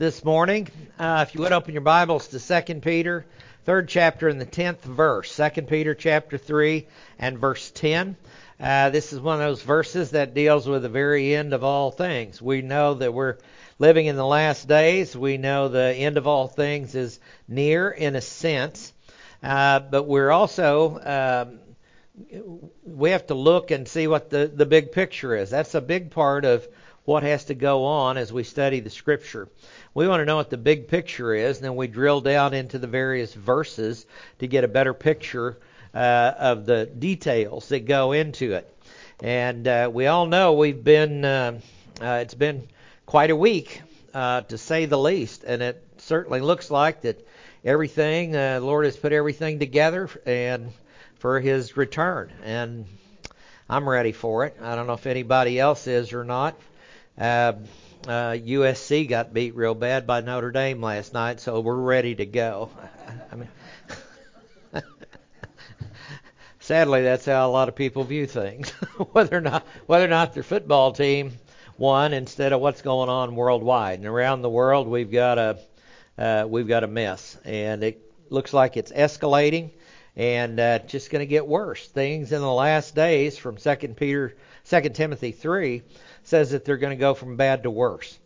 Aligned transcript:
this 0.00 0.24
morning. 0.24 0.66
Uh, 0.98 1.26
if 1.28 1.34
you 1.34 1.42
would 1.42 1.52
open 1.52 1.74
your 1.74 1.82
Bibles 1.82 2.28
to 2.28 2.40
2 2.40 2.76
Peter, 2.76 3.26
third 3.66 3.86
chapter 3.86 4.28
and 4.28 4.40
the 4.40 4.46
10th 4.46 4.80
verse. 4.80 5.36
2 5.36 5.60
Peter 5.64 5.94
chapter 5.94 6.38
3 6.38 6.86
and 7.18 7.38
verse 7.38 7.70
10. 7.72 8.16
Uh, 8.58 8.88
this 8.88 9.12
is 9.12 9.20
one 9.20 9.34
of 9.34 9.40
those 9.40 9.60
verses 9.60 10.12
that 10.12 10.32
deals 10.32 10.66
with 10.66 10.80
the 10.80 10.88
very 10.88 11.34
end 11.34 11.52
of 11.52 11.64
all 11.64 11.90
things. 11.90 12.40
We 12.40 12.62
know 12.62 12.94
that 12.94 13.12
we're 13.12 13.36
living 13.78 14.06
in 14.06 14.16
the 14.16 14.24
last 14.24 14.66
days. 14.66 15.14
We 15.14 15.36
know 15.36 15.68
the 15.68 15.92
end 15.94 16.16
of 16.16 16.26
all 16.26 16.48
things 16.48 16.94
is 16.94 17.20
near 17.46 17.90
in 17.90 18.16
a 18.16 18.22
sense. 18.22 18.94
Uh, 19.42 19.80
but 19.80 20.04
we're 20.04 20.30
also 20.30 21.50
um, 21.50 21.58
we 22.84 23.10
have 23.10 23.26
to 23.26 23.34
look 23.34 23.70
and 23.70 23.86
see 23.86 24.06
what 24.06 24.30
the, 24.30 24.50
the 24.52 24.64
big 24.64 24.92
picture 24.92 25.36
is. 25.36 25.50
That's 25.50 25.74
a 25.74 25.82
big 25.82 26.10
part 26.10 26.46
of 26.46 26.66
what 27.04 27.22
has 27.22 27.46
to 27.46 27.54
go 27.54 27.84
on 27.84 28.16
as 28.16 28.32
we 28.32 28.44
study 28.44 28.80
the 28.80 28.90
scripture. 28.90 29.48
We 29.94 30.06
want 30.06 30.20
to 30.20 30.24
know 30.24 30.36
what 30.36 30.50
the 30.50 30.56
big 30.56 30.88
picture 30.88 31.34
is, 31.34 31.56
and 31.56 31.64
then 31.64 31.76
we 31.76 31.86
drill 31.86 32.20
down 32.20 32.54
into 32.54 32.78
the 32.78 32.86
various 32.86 33.34
verses 33.34 34.06
to 34.38 34.46
get 34.46 34.64
a 34.64 34.68
better 34.68 34.94
picture 34.94 35.56
uh, 35.94 36.32
of 36.38 36.66
the 36.66 36.86
details 36.86 37.68
that 37.68 37.86
go 37.86 38.12
into 38.12 38.52
it. 38.52 38.72
And 39.22 39.66
uh, 39.66 39.90
we 39.92 40.06
all 40.06 40.26
know 40.26 40.52
we've 40.52 40.82
been, 40.82 41.24
uh, 41.24 41.60
uh 42.00 42.20
it's 42.22 42.34
been 42.34 42.68
quite 43.06 43.30
a 43.30 43.36
week, 43.36 43.82
uh, 44.14 44.42
to 44.42 44.58
say 44.58 44.86
the 44.86 44.98
least, 44.98 45.44
and 45.44 45.62
it 45.62 45.82
certainly 45.98 46.40
looks 46.40 46.70
like 46.70 47.02
that 47.02 47.26
everything, 47.64 48.34
uh, 48.34 48.60
the 48.60 48.66
Lord 48.66 48.84
has 48.84 48.96
put 48.96 49.12
everything 49.12 49.58
together 49.58 50.08
and 50.24 50.72
for 51.18 51.40
His 51.40 51.76
return. 51.76 52.30
And 52.44 52.86
I'm 53.68 53.88
ready 53.88 54.12
for 54.12 54.46
it. 54.46 54.56
I 54.62 54.74
don't 54.74 54.86
know 54.86 54.94
if 54.94 55.06
anybody 55.06 55.58
else 55.58 55.86
is 55.86 56.12
or 56.12 56.24
not. 56.24 56.54
Uh, 57.20 57.52
uh, 58.08 58.32
USC 58.32 59.06
got 59.06 59.34
beat 59.34 59.54
real 59.54 59.74
bad 59.74 60.06
by 60.06 60.22
Notre 60.22 60.50
Dame 60.50 60.80
last 60.80 61.12
night, 61.12 61.38
so 61.38 61.60
we're 61.60 61.74
ready 61.74 62.14
to 62.14 62.24
go. 62.24 62.70
I 63.32 63.36
mean, 63.36 63.48
sadly, 66.60 67.02
that's 67.02 67.26
how 67.26 67.46
a 67.46 67.52
lot 67.52 67.68
of 67.68 67.76
people 67.76 68.04
view 68.04 68.26
things. 68.26 68.70
whether 69.12 69.36
or 69.36 69.42
not 69.42 69.66
whether 69.84 70.06
or 70.06 70.08
not 70.08 70.32
their 70.32 70.42
football 70.42 70.92
team 70.92 71.32
won 71.76 72.14
instead 72.14 72.54
of 72.54 72.62
what's 72.62 72.80
going 72.80 73.10
on 73.10 73.36
worldwide 73.36 73.98
and 73.98 74.08
around 74.08 74.40
the 74.40 74.48
world, 74.48 74.88
we've 74.88 75.12
got 75.12 75.36
a 75.36 75.58
uh, 76.16 76.46
we've 76.48 76.68
got 76.68 76.84
a 76.84 76.88
mess, 76.88 77.36
and 77.44 77.84
it 77.84 78.00
looks 78.30 78.54
like 78.54 78.78
it's 78.78 78.92
escalating 78.92 79.72
and 80.16 80.58
uh, 80.58 80.78
just 80.78 81.10
going 81.10 81.20
to 81.20 81.26
get 81.26 81.46
worse. 81.46 81.86
Things 81.86 82.32
in 82.32 82.40
the 82.40 82.50
last 82.50 82.94
days, 82.94 83.36
from 83.36 83.58
Second 83.58 83.98
Peter, 83.98 84.34
Second 84.64 84.94
Timothy 84.94 85.32
three 85.32 85.82
says 86.24 86.50
that 86.50 86.64
they're 86.64 86.76
going 86.76 86.96
to 86.96 87.00
go 87.00 87.14
from 87.14 87.36
bad 87.36 87.64
to 87.64 87.70
worse. 87.70 88.18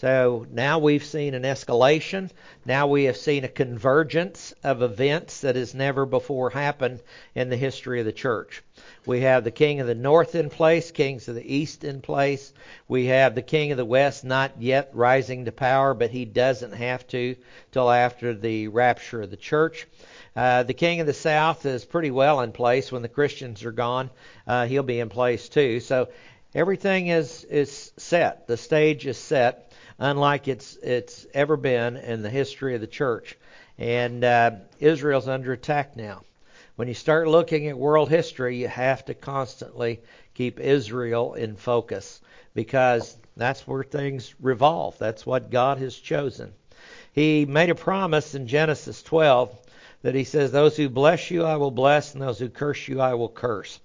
So 0.00 0.46
now 0.50 0.78
we've 0.78 1.04
seen 1.04 1.34
an 1.34 1.42
escalation. 1.42 2.30
Now 2.64 2.86
we 2.86 3.04
have 3.04 3.18
seen 3.18 3.44
a 3.44 3.48
convergence 3.48 4.54
of 4.64 4.80
events 4.80 5.42
that 5.42 5.56
has 5.56 5.74
never 5.74 6.06
before 6.06 6.48
happened 6.48 7.02
in 7.34 7.50
the 7.50 7.56
history 7.56 8.00
of 8.00 8.06
the 8.06 8.12
church. 8.12 8.62
We 9.04 9.20
have 9.20 9.44
the 9.44 9.50
king 9.50 9.78
of 9.80 9.86
the 9.86 9.94
north 9.94 10.34
in 10.34 10.48
place, 10.48 10.90
kings 10.90 11.28
of 11.28 11.34
the 11.34 11.54
east 11.54 11.84
in 11.84 12.00
place. 12.00 12.54
We 12.88 13.06
have 13.06 13.34
the 13.34 13.42
king 13.42 13.72
of 13.72 13.76
the 13.76 13.84
west 13.84 14.24
not 14.24 14.52
yet 14.58 14.90
rising 14.94 15.44
to 15.44 15.52
power, 15.52 15.92
but 15.92 16.10
he 16.10 16.24
doesn't 16.24 16.72
have 16.72 17.06
to 17.08 17.36
till 17.70 17.90
after 17.90 18.32
the 18.32 18.68
rapture 18.68 19.20
of 19.20 19.30
the 19.30 19.36
church. 19.36 19.86
Uh, 20.34 20.62
the 20.62 20.72
king 20.72 21.00
of 21.00 21.06
the 21.06 21.12
south 21.12 21.66
is 21.66 21.84
pretty 21.84 22.10
well 22.10 22.40
in 22.40 22.52
place. 22.52 22.90
When 22.90 23.02
the 23.02 23.08
Christians 23.08 23.64
are 23.64 23.72
gone, 23.72 24.08
uh, 24.46 24.64
he'll 24.66 24.82
be 24.82 25.00
in 25.00 25.10
place 25.10 25.50
too. 25.50 25.80
So 25.80 26.08
Everything 26.54 27.06
is 27.06 27.44
is 27.44 27.92
set. 27.96 28.48
The 28.48 28.56
stage 28.56 29.06
is 29.06 29.16
set, 29.16 29.72
unlike 29.98 30.48
it's 30.48 30.76
it's 30.76 31.26
ever 31.32 31.56
been 31.56 31.96
in 31.96 32.22
the 32.22 32.30
history 32.30 32.74
of 32.74 32.80
the 32.80 32.88
church. 32.88 33.38
And 33.78 34.24
uh, 34.24 34.52
Israel's 34.80 35.28
under 35.28 35.52
attack 35.52 35.96
now. 35.96 36.22
When 36.74 36.88
you 36.88 36.94
start 36.94 37.28
looking 37.28 37.68
at 37.68 37.78
world 37.78 38.08
history, 38.08 38.56
you 38.56 38.66
have 38.66 39.04
to 39.04 39.14
constantly 39.14 40.00
keep 40.34 40.58
Israel 40.58 41.34
in 41.34 41.54
focus 41.54 42.20
because 42.54 43.16
that's 43.36 43.66
where 43.66 43.84
things 43.84 44.34
revolve. 44.40 44.98
That's 44.98 45.24
what 45.24 45.50
God 45.50 45.78
has 45.78 45.94
chosen. 45.94 46.52
He 47.12 47.46
made 47.46 47.70
a 47.70 47.74
promise 47.74 48.34
in 48.34 48.48
Genesis 48.48 49.02
12 49.02 49.56
that 50.02 50.14
he 50.14 50.24
says, 50.24 50.50
Those 50.50 50.76
who 50.76 50.88
bless 50.88 51.30
you 51.30 51.44
I 51.44 51.56
will 51.56 51.70
bless, 51.70 52.14
and 52.14 52.22
those 52.22 52.38
who 52.38 52.48
curse 52.48 52.88
you 52.88 53.00
I 53.00 53.14
will 53.14 53.28
curse. 53.28 53.78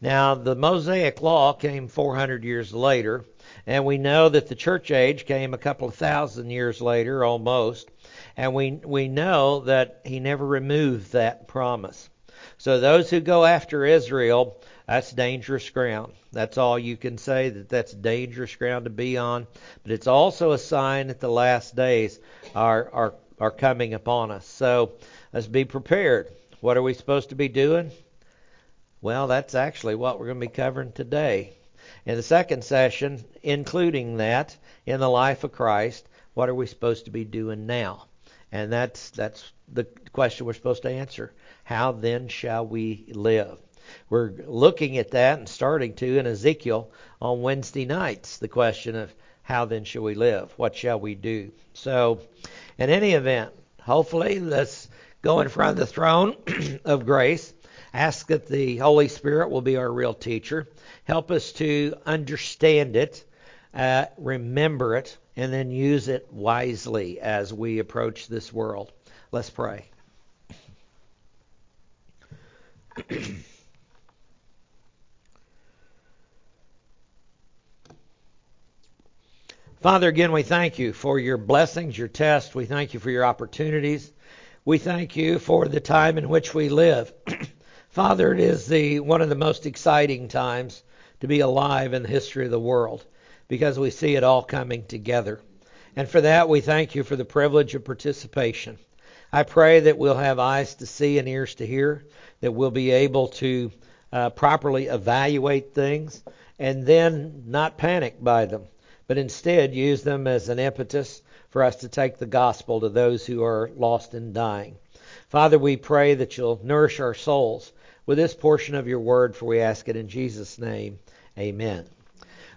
Now, 0.00 0.36
the 0.36 0.54
Mosaic 0.54 1.20
Law 1.22 1.52
came 1.54 1.88
400 1.88 2.44
years 2.44 2.72
later, 2.72 3.24
and 3.66 3.84
we 3.84 3.98
know 3.98 4.28
that 4.28 4.46
the 4.46 4.54
church 4.54 4.92
age 4.92 5.26
came 5.26 5.54
a 5.54 5.58
couple 5.58 5.88
of 5.88 5.96
thousand 5.96 6.50
years 6.50 6.80
later, 6.80 7.24
almost, 7.24 7.90
and 8.36 8.54
we 8.54 8.80
we 8.84 9.08
know 9.08 9.60
that 9.60 10.02
he 10.04 10.20
never 10.20 10.46
removed 10.46 11.12
that 11.12 11.48
promise. 11.48 12.08
So 12.58 12.78
those 12.78 13.10
who 13.10 13.18
go 13.18 13.44
after 13.44 13.84
Israel, 13.84 14.62
that's 14.86 15.10
dangerous 15.10 15.68
ground. 15.70 16.12
That's 16.30 16.58
all 16.58 16.78
you 16.78 16.96
can 16.96 17.18
say 17.18 17.48
that 17.48 17.68
that's 17.68 17.92
dangerous 17.92 18.54
ground 18.54 18.84
to 18.84 18.90
be 18.90 19.16
on. 19.16 19.48
But 19.82 19.90
it's 19.90 20.06
also 20.06 20.52
a 20.52 20.58
sign 20.58 21.08
that 21.08 21.18
the 21.18 21.28
last 21.28 21.74
days 21.74 22.20
are 22.54 22.88
are 22.92 23.14
are 23.40 23.50
coming 23.50 23.94
upon 23.94 24.30
us. 24.30 24.46
So 24.46 24.92
let's 25.32 25.48
be 25.48 25.64
prepared. 25.64 26.30
What 26.60 26.76
are 26.76 26.82
we 26.82 26.94
supposed 26.94 27.30
to 27.30 27.34
be 27.34 27.48
doing? 27.48 27.90
Well, 29.00 29.28
that's 29.28 29.54
actually 29.54 29.94
what 29.94 30.18
we're 30.18 30.26
going 30.26 30.40
to 30.40 30.46
be 30.48 30.52
covering 30.52 30.90
today. 30.90 31.56
In 32.04 32.16
the 32.16 32.22
second 32.22 32.64
session, 32.64 33.24
including 33.44 34.16
that 34.16 34.56
in 34.86 34.98
the 34.98 35.08
life 35.08 35.44
of 35.44 35.52
Christ, 35.52 36.08
what 36.34 36.48
are 36.48 36.54
we 36.54 36.66
supposed 36.66 37.04
to 37.04 37.12
be 37.12 37.24
doing 37.24 37.66
now? 37.66 38.06
And 38.50 38.72
that's 38.72 39.10
that's 39.10 39.52
the 39.72 39.84
question 40.12 40.46
we're 40.46 40.54
supposed 40.54 40.82
to 40.82 40.90
answer. 40.90 41.32
How 41.62 41.92
then 41.92 42.28
shall 42.28 42.66
we 42.66 43.04
live? 43.12 43.60
We're 44.10 44.32
looking 44.46 44.98
at 44.98 45.12
that 45.12 45.38
and 45.38 45.48
starting 45.48 45.94
to 45.94 46.18
in 46.18 46.26
Ezekiel 46.26 46.90
on 47.22 47.42
Wednesday 47.42 47.84
nights. 47.84 48.38
The 48.38 48.48
question 48.48 48.96
of 48.96 49.14
how 49.42 49.64
then 49.64 49.84
shall 49.84 50.02
we 50.02 50.14
live? 50.14 50.52
What 50.56 50.74
shall 50.74 50.98
we 50.98 51.14
do? 51.14 51.52
So, 51.72 52.20
in 52.78 52.90
any 52.90 53.12
event, 53.12 53.52
hopefully 53.80 54.40
let's 54.40 54.88
go 55.22 55.40
in 55.40 55.48
front 55.48 55.72
of 55.72 55.76
the 55.76 55.86
throne 55.86 56.36
of 56.84 57.06
grace 57.06 57.52
Ask 57.92 58.28
that 58.28 58.46
the 58.46 58.76
Holy 58.76 59.08
Spirit 59.08 59.50
will 59.50 59.62
be 59.62 59.76
our 59.76 59.90
real 59.90 60.14
teacher. 60.14 60.68
Help 61.04 61.30
us 61.30 61.52
to 61.52 61.94
understand 62.04 62.96
it, 62.96 63.24
uh, 63.74 64.06
remember 64.18 64.96
it, 64.96 65.16
and 65.36 65.52
then 65.52 65.70
use 65.70 66.08
it 66.08 66.28
wisely 66.32 67.20
as 67.20 67.52
we 67.52 67.78
approach 67.78 68.28
this 68.28 68.52
world. 68.52 68.92
Let's 69.32 69.50
pray. 69.50 69.86
Father, 79.80 80.08
again, 80.08 80.32
we 80.32 80.42
thank 80.42 80.80
you 80.80 80.92
for 80.92 81.20
your 81.20 81.36
blessings, 81.36 81.96
your 81.96 82.08
tests. 82.08 82.52
We 82.52 82.66
thank 82.66 82.94
you 82.94 83.00
for 83.00 83.10
your 83.10 83.24
opportunities. 83.24 84.10
We 84.64 84.78
thank 84.78 85.14
you 85.14 85.38
for 85.38 85.68
the 85.68 85.78
time 85.78 86.18
in 86.18 86.28
which 86.28 86.52
we 86.52 86.68
live. 86.68 87.12
Father, 87.90 88.34
it 88.34 88.38
is 88.38 88.66
the 88.66 89.00
one 89.00 89.22
of 89.22 89.30
the 89.30 89.34
most 89.34 89.64
exciting 89.64 90.28
times 90.28 90.82
to 91.20 91.26
be 91.26 91.40
alive 91.40 91.94
in 91.94 92.02
the 92.02 92.08
history 92.08 92.44
of 92.44 92.50
the 92.50 92.60
world 92.60 93.04
because 93.48 93.78
we 93.78 93.90
see 93.90 94.14
it 94.14 94.22
all 94.22 94.42
coming 94.42 94.84
together. 94.84 95.40
And 95.96 96.06
for 96.08 96.20
that, 96.20 96.50
we 96.50 96.60
thank 96.60 96.94
you 96.94 97.02
for 97.02 97.16
the 97.16 97.24
privilege 97.24 97.74
of 97.74 97.84
participation. 97.84 98.78
I 99.32 99.42
pray 99.42 99.80
that 99.80 99.96
we'll 99.96 100.18
have 100.18 100.38
eyes 100.38 100.74
to 100.76 100.86
see 100.86 101.18
and 101.18 101.26
ears 101.26 101.54
to 101.56 101.66
hear, 101.66 102.04
that 102.40 102.52
we'll 102.52 102.70
be 102.70 102.90
able 102.90 103.28
to 103.28 103.72
uh, 104.12 104.30
properly 104.30 104.86
evaluate 104.86 105.74
things 105.74 106.22
and 106.58 106.86
then 106.86 107.44
not 107.46 107.78
panic 107.78 108.22
by 108.22 108.44
them, 108.44 108.64
but 109.06 109.18
instead 109.18 109.74
use 109.74 110.02
them 110.02 110.26
as 110.26 110.50
an 110.50 110.58
impetus 110.58 111.22
for 111.48 111.62
us 111.64 111.76
to 111.76 111.88
take 111.88 112.18
the 112.18 112.26
gospel 112.26 112.80
to 112.80 112.90
those 112.90 113.24
who 113.24 113.42
are 113.42 113.70
lost 113.76 114.12
and 114.12 114.34
dying. 114.34 114.76
Father, 115.30 115.58
we 115.58 115.76
pray 115.76 116.14
that 116.14 116.36
you'll 116.36 116.60
nourish 116.62 117.00
our 117.00 117.14
souls 117.14 117.72
with 118.08 118.16
this 118.16 118.34
portion 118.34 118.74
of 118.74 118.88
your 118.88 119.00
word, 119.00 119.36
for 119.36 119.44
we 119.44 119.60
ask 119.60 119.86
it 119.86 119.94
in 119.94 120.08
Jesus' 120.08 120.58
name. 120.58 120.98
Amen. 121.38 121.84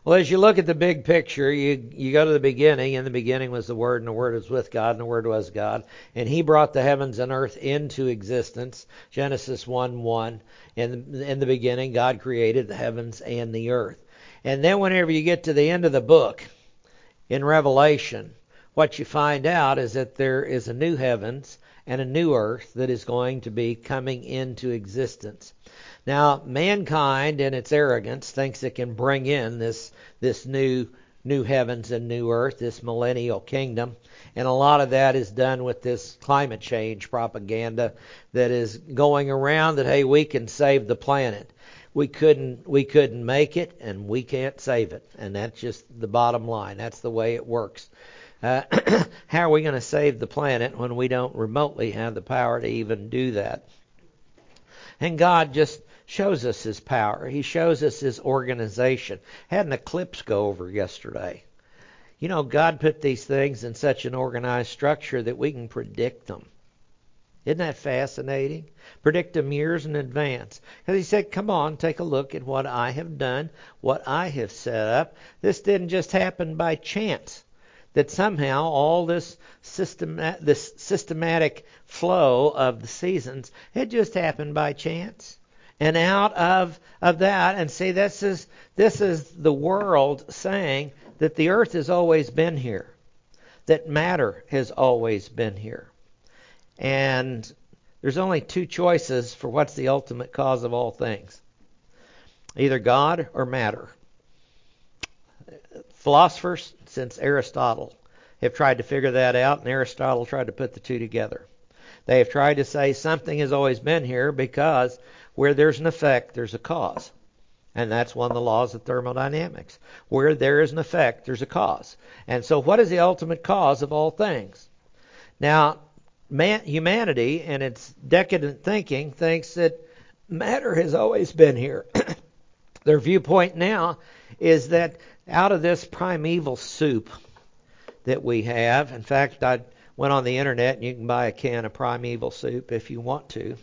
Well, 0.06 0.18
as 0.18 0.32
you 0.32 0.38
look 0.38 0.58
at 0.58 0.66
the 0.66 0.74
big 0.74 1.04
picture, 1.04 1.52
you, 1.52 1.90
you 1.92 2.14
go 2.14 2.24
to 2.24 2.32
the 2.32 2.40
beginning. 2.40 2.94
In 2.94 3.04
the 3.04 3.12
beginning 3.12 3.52
was 3.52 3.68
the 3.68 3.76
Word, 3.76 4.02
and 4.02 4.08
the 4.08 4.14
Word 4.14 4.34
was 4.34 4.50
with 4.50 4.72
God, 4.72 4.92
and 4.92 5.02
the 5.02 5.06
Word 5.06 5.28
was 5.28 5.50
God. 5.50 5.84
And 6.16 6.30
He 6.30 6.42
brought 6.42 6.72
the 6.72 6.82
heavens 6.82 7.20
and 7.20 7.34
earth 7.34 7.58
into 7.58 8.08
existence. 8.08 8.88
Genesis 9.12 9.68
1 9.68 10.02
1. 10.02 10.42
In, 10.78 11.22
in 11.22 11.40
the 11.42 11.46
beginning, 11.46 11.92
God 11.92 12.22
created 12.22 12.70
the 12.70 12.76
heavens 12.76 13.20
and 13.20 13.54
the 13.54 13.72
earth. 13.72 14.00
And 14.46 14.64
then, 14.64 14.80
whenever 14.80 15.12
you 15.12 15.22
get 15.22 15.44
to 15.44 15.54
the 15.54 15.70
end 15.70 15.84
of 15.84 15.92
the 15.92 16.00
book, 16.00 16.46
in 17.28 17.44
Revelation, 17.44 18.34
what 18.74 18.98
you 18.98 19.06
find 19.06 19.46
out 19.46 19.78
is 19.78 19.94
that 19.94 20.16
there 20.16 20.44
is 20.44 20.68
a 20.68 20.74
new 20.74 20.96
heavens 20.96 21.58
and 21.86 22.00
a 22.00 22.06
new 22.06 22.34
earth 22.34 22.74
that 22.76 22.90
is 22.90 23.04
going 23.04 23.42
to 23.42 23.52
be 23.52 23.76
coming 23.76 24.24
into 24.24 24.70
existence. 24.70 25.54
Now, 26.06 26.42
mankind 26.46 27.42
in 27.42 27.54
its 27.54 27.72
arrogance 27.72 28.32
thinks 28.32 28.64
it 28.64 28.76
can 28.76 28.94
bring 28.94 29.26
in 29.26 29.60
this 29.60 29.92
this 30.20 30.46
new 30.46 30.88
new 31.24 31.44
heavens 31.44 31.92
and 31.92 32.08
new 32.08 32.32
earth, 32.32 32.58
this 32.58 32.82
millennial 32.82 33.40
kingdom. 33.40 33.96
And 34.36 34.48
a 34.48 34.52
lot 34.52 34.82
of 34.82 34.92
that 34.92 35.16
is 35.16 35.30
done 35.30 35.64
with 35.64 35.82
this 35.82 36.18
climate 36.22 36.62
change 36.62 37.12
propaganda 37.12 37.94
that 38.34 38.52
is 38.52 38.78
going 38.78 39.30
around 39.30 39.76
that 39.76 39.86
hey, 39.86 40.04
we 40.04 40.26
can 40.26 40.48
save 40.48 40.88
the 40.88 40.96
planet. 40.96 41.52
We 41.94 42.08
couldn't 42.08 42.68
we 42.68 42.86
couldn't 42.86 43.26
make 43.26 43.58
it 43.58 43.78
and 43.82 44.08
we 44.08 44.24
can't 44.24 44.60
save 44.62 44.94
it. 44.94 45.08
And 45.18 45.36
that's 45.36 45.60
just 45.60 45.84
the 46.00 46.08
bottom 46.08 46.48
line. 46.48 46.78
That's 46.78 47.02
the 47.02 47.12
way 47.12 47.36
it 47.36 47.46
works. 47.46 47.90
Uh, 48.44 48.64
how 49.28 49.42
are 49.42 49.50
we 49.50 49.62
going 49.62 49.76
to 49.76 49.82
save 49.82 50.20
the 50.20 50.28
planet 50.28 50.78
when 50.78 50.96
we 50.96 51.08
don't 51.08 51.36
remotely 51.36 51.92
have 51.92 52.16
the 52.16 52.22
power 52.22 52.60
to 52.60 52.68
even 52.68 53.10
do 53.10 53.32
that? 53.32 53.68
And 55.00 55.18
God 55.18 55.54
just 55.54 55.82
shows 56.06 56.46
us 56.46 56.64
his 56.64 56.80
power. 56.80 57.28
He 57.28 57.42
shows 57.42 57.84
us 57.84 58.00
his 58.00 58.20
organization. 58.20 59.20
Had 59.48 59.66
an 59.66 59.72
eclipse 59.72 60.22
go 60.24 60.48
over 60.48 60.70
yesterday. 60.70 61.44
You 62.20 62.28
know, 62.28 62.44
God 62.44 62.80
put 62.80 63.02
these 63.02 63.26
things 63.26 63.64
in 63.64 63.74
such 63.74 64.06
an 64.06 64.14
organized 64.14 64.70
structure 64.70 65.24
that 65.24 65.38
we 65.38 65.52
can 65.52 65.68
predict 65.68 66.28
them. 66.28 66.46
Isn't 67.46 67.58
that 67.58 67.78
fascinating? 67.78 68.70
Predict 69.02 69.34
them 69.34 69.52
years 69.52 69.88
in 69.88 69.96
advance. 69.96 70.62
Because 70.80 70.98
he 70.98 71.04
said, 71.04 71.32
Come 71.32 71.50
on, 71.50 71.78
take 71.78 72.00
a 72.00 72.04
look 72.04 72.36
at 72.36 72.44
what 72.44 72.68
I 72.68 72.92
have 72.92 73.18
done, 73.18 73.50
what 73.80 74.08
I 74.08 74.28
have 74.28 74.52
set 74.52 74.88
up. 74.88 75.16
This 75.42 75.62
didn't 75.62 75.90
just 75.90 76.12
happen 76.12 76.56
by 76.56 76.76
chance. 76.76 77.44
That 77.94 78.10
somehow 78.10 78.64
all 78.64 79.06
this 79.06 79.38
system, 79.62 80.16
this 80.16 80.74
systematic 80.78 81.66
flow 81.86 82.50
of 82.50 82.82
the 82.82 82.88
seasons 82.88 83.52
had 83.74 83.92
just 83.92 84.14
happened 84.14 84.54
by 84.54 84.74
chance. 84.74 85.38
And 85.80 85.98
out 85.98 86.34
of 86.34 86.80
of 87.02 87.20
that 87.20 87.58
and 87.58 87.70
see 87.70 87.92
this 87.92 88.24
is 88.24 88.48
this 88.76 89.02
is 89.02 89.30
the 89.32 89.54
world 89.54 90.32
saying 90.32 90.92
that 91.18 91.36
the 91.36 91.50
earth 91.50 91.74
has 91.74 91.90
always 91.90 92.30
been 92.30 92.56
here 92.56 92.92
that 93.66 93.88
matter 93.88 94.44
has 94.50 94.72
always 94.72 95.30
been 95.30 95.56
here. 95.56 95.90
And 96.78 97.50
there's 98.02 98.18
only 98.18 98.42
two 98.42 98.66
choices 98.66 99.34
for 99.34 99.50
what's 99.50 99.76
the 99.76 99.90
ultimate 99.90 100.34
cause 100.34 100.64
of 100.64 100.74
all 100.74 100.92
things. 100.92 101.40
Either 102.58 102.80
god 102.80 103.30
or 103.34 103.46
matter. 103.46 103.90
Philosophers 105.94 106.74
since 106.92 107.18
aristotle 107.20 107.98
have 108.42 108.54
tried 108.54 108.78
to 108.78 108.84
figure 108.84 109.12
that 109.12 109.36
out 109.36 109.60
and 109.60 109.68
aristotle 109.68 110.26
tried 110.26 110.48
to 110.48 110.54
put 110.54 110.74
the 110.74 110.80
two 110.80 111.00
together 111.00 111.48
they 112.06 112.18
have 112.20 112.30
tried 112.30 112.56
to 112.56 112.66
say 112.66 112.94
something 112.94 113.40
has 113.40 113.54
always 113.54 113.80
been 113.80 114.04
here 114.04 114.32
because 114.32 114.98
where 115.36 115.54
there's 115.54 115.80
an 115.80 115.88
effect, 115.88 116.34
there's 116.34 116.54
a 116.54 116.60
cause. 116.60 117.12
And 117.74 117.92
that's 117.92 118.16
one 118.16 118.32
of 118.32 118.36
the 118.36 118.42
laws 118.42 118.76
of 118.76 118.84
thermodynamics. 118.84 119.80
Where 120.10 120.36
there 120.36 120.62
is 120.62 120.72
an 120.72 120.78
effect, 120.78 121.26
there's 121.26 121.42
a 121.42 121.46
cause. 121.46 121.96
And 122.28 122.44
so, 122.44 122.60
what 122.60 122.80
is 122.80 122.90
the 122.90 123.00
ultimate 123.00 123.44
cause 123.44 123.82
of 123.82 123.94
all 123.94 124.12
things? 124.12 124.68
Now, 125.40 125.80
man, 126.30 126.62
humanity 126.66 127.44
and 127.44 127.64
its 127.64 127.94
decadent 128.06 128.64
thinking 128.64 129.12
thinks 129.12 129.54
that 129.54 129.80
matter 130.28 130.76
has 130.76 130.94
always 130.94 131.32
been 131.32 131.56
here. 131.56 131.86
Their 132.84 133.00
viewpoint 133.00 133.56
now 133.56 134.00
is 134.38 134.70
that 134.70 134.98
out 135.32 135.52
of 135.52 135.62
this 135.62 135.86
primeval 135.86 136.56
soup 136.56 137.10
that 138.04 138.24
we 138.24 138.44
have, 138.44 138.92
in 138.92 139.04
fact, 139.04 139.44
I 139.44 139.62
went 139.96 140.14
on 140.14 140.24
the 140.24 140.38
internet 140.38 140.76
and 140.76 140.84
you 140.84 140.94
can 140.94 141.08
buy 141.08 141.28
a 141.28 141.32
can 141.32 141.66
of 141.66 141.74
primeval 141.74 142.32
soup 142.32 142.72
if 142.72 142.90
you 142.90 143.00
want 143.00 143.30
to. 143.30 143.56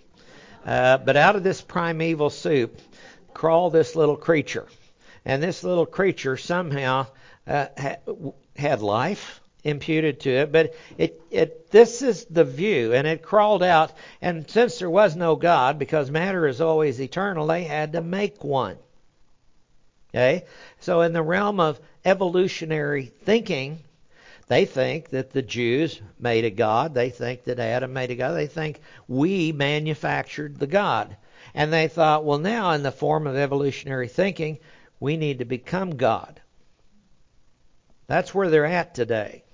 Uh, 0.65 0.99
but 0.99 1.17
out 1.17 1.37
of 1.37 1.43
this 1.43 1.61
primeval 1.61 2.31
soup 2.31 2.79
crawled 3.35 3.73
this 3.73 3.97
little 3.97 4.17
creature. 4.17 4.67
And 5.25 5.43
this 5.43 5.62
little 5.62 5.87
creature 5.87 6.37
somehow 6.37 7.06
uh, 7.47 7.67
ha- 7.76 8.32
had 8.56 8.82
life 8.82 9.41
imputed 9.65 10.20
to 10.20 10.31
it, 10.31 10.53
but 10.53 10.75
it, 10.97 11.20
it 11.31 11.70
this 11.70 12.03
is 12.03 12.25
the 12.26 12.44
view, 12.44 12.94
and 12.94 13.06
it 13.06 13.23
crawled 13.23 13.62
out. 13.62 13.93
And 14.23 14.49
since 14.49 14.79
there 14.79 14.91
was 14.91 15.17
no 15.17 15.37
God, 15.37 15.79
because 15.79 16.11
matter 16.11 16.47
is 16.47 16.61
always 16.61 17.00
eternal, 17.00 17.47
they 17.47 17.65
had 17.65 17.93
to 17.93 18.00
make 18.00 18.43
one. 18.44 18.76
Okay, 20.15 20.47
so 20.81 21.01
in 21.03 21.13
the 21.13 21.23
realm 21.23 21.61
of 21.61 21.81
evolutionary 22.05 23.07
thinking, 23.07 23.81
they 24.49 24.65
think 24.65 25.11
that 25.11 25.33
the 25.33 25.43
Jews 25.43 26.01
made 26.19 26.45
a 26.45 26.51
God. 26.51 26.95
They 26.95 27.11
think 27.11 27.45
that 27.45 27.59
Adam 27.59 27.93
made 27.93 28.11
a 28.11 28.15
God. 28.15 28.33
They 28.33 28.47
think 28.47 28.81
we 29.07 29.53
manufactured 29.53 30.59
the 30.59 30.67
God. 30.67 31.17
And 31.55 31.73
they 31.73 31.89
thought, 31.89 32.25
well, 32.25 32.39
now 32.39 32.73
in 32.73 32.83
the 32.83 32.93
form 32.93 33.27
of 33.27 33.37
evolutionary 33.37 34.09
thinking, 34.09 34.59
we 35.01 35.17
need 35.17 35.41
to 35.41 35.45
become 35.45 35.97
God. 35.97 36.41
That's 38.07 38.35
where 38.35 38.49
they're 38.49 38.65
at 38.65 38.95
today. 38.95 39.45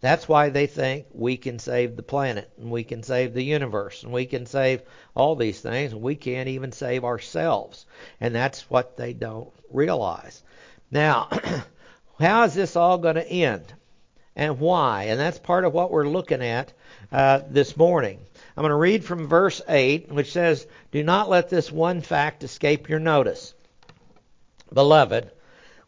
That's 0.00 0.28
why 0.28 0.50
they 0.50 0.66
think 0.66 1.06
we 1.12 1.36
can 1.36 1.58
save 1.58 1.96
the 1.96 2.02
planet 2.02 2.50
and 2.58 2.70
we 2.70 2.84
can 2.84 3.02
save 3.02 3.34
the 3.34 3.42
universe 3.42 4.02
and 4.02 4.12
we 4.12 4.26
can 4.26 4.46
save 4.46 4.82
all 5.14 5.34
these 5.34 5.60
things 5.60 5.92
and 5.92 6.02
we 6.02 6.14
can't 6.14 6.48
even 6.48 6.70
save 6.70 7.04
ourselves. 7.04 7.86
And 8.20 8.34
that's 8.34 8.70
what 8.70 8.96
they 8.96 9.12
don't 9.12 9.52
realize. 9.70 10.42
Now, 10.90 11.28
how 12.18 12.44
is 12.44 12.54
this 12.54 12.76
all 12.76 12.98
going 12.98 13.16
to 13.16 13.28
end? 13.28 13.72
and 14.36 14.60
why. 14.60 15.04
And 15.04 15.18
that's 15.18 15.38
part 15.38 15.64
of 15.64 15.72
what 15.72 15.90
we're 15.90 16.06
looking 16.06 16.42
at 16.42 16.72
uh, 17.10 17.40
this 17.48 17.76
morning. 17.76 18.20
I'm 18.56 18.62
going 18.62 18.70
to 18.70 18.76
read 18.76 19.04
from 19.04 19.26
verse 19.26 19.62
8, 19.66 20.12
which 20.12 20.32
says, 20.32 20.66
Do 20.92 21.02
not 21.02 21.30
let 21.30 21.48
this 21.48 21.72
one 21.72 22.02
fact 22.02 22.44
escape 22.44 22.88
your 22.88 22.98
notice. 22.98 23.54
Beloved, 24.72 25.30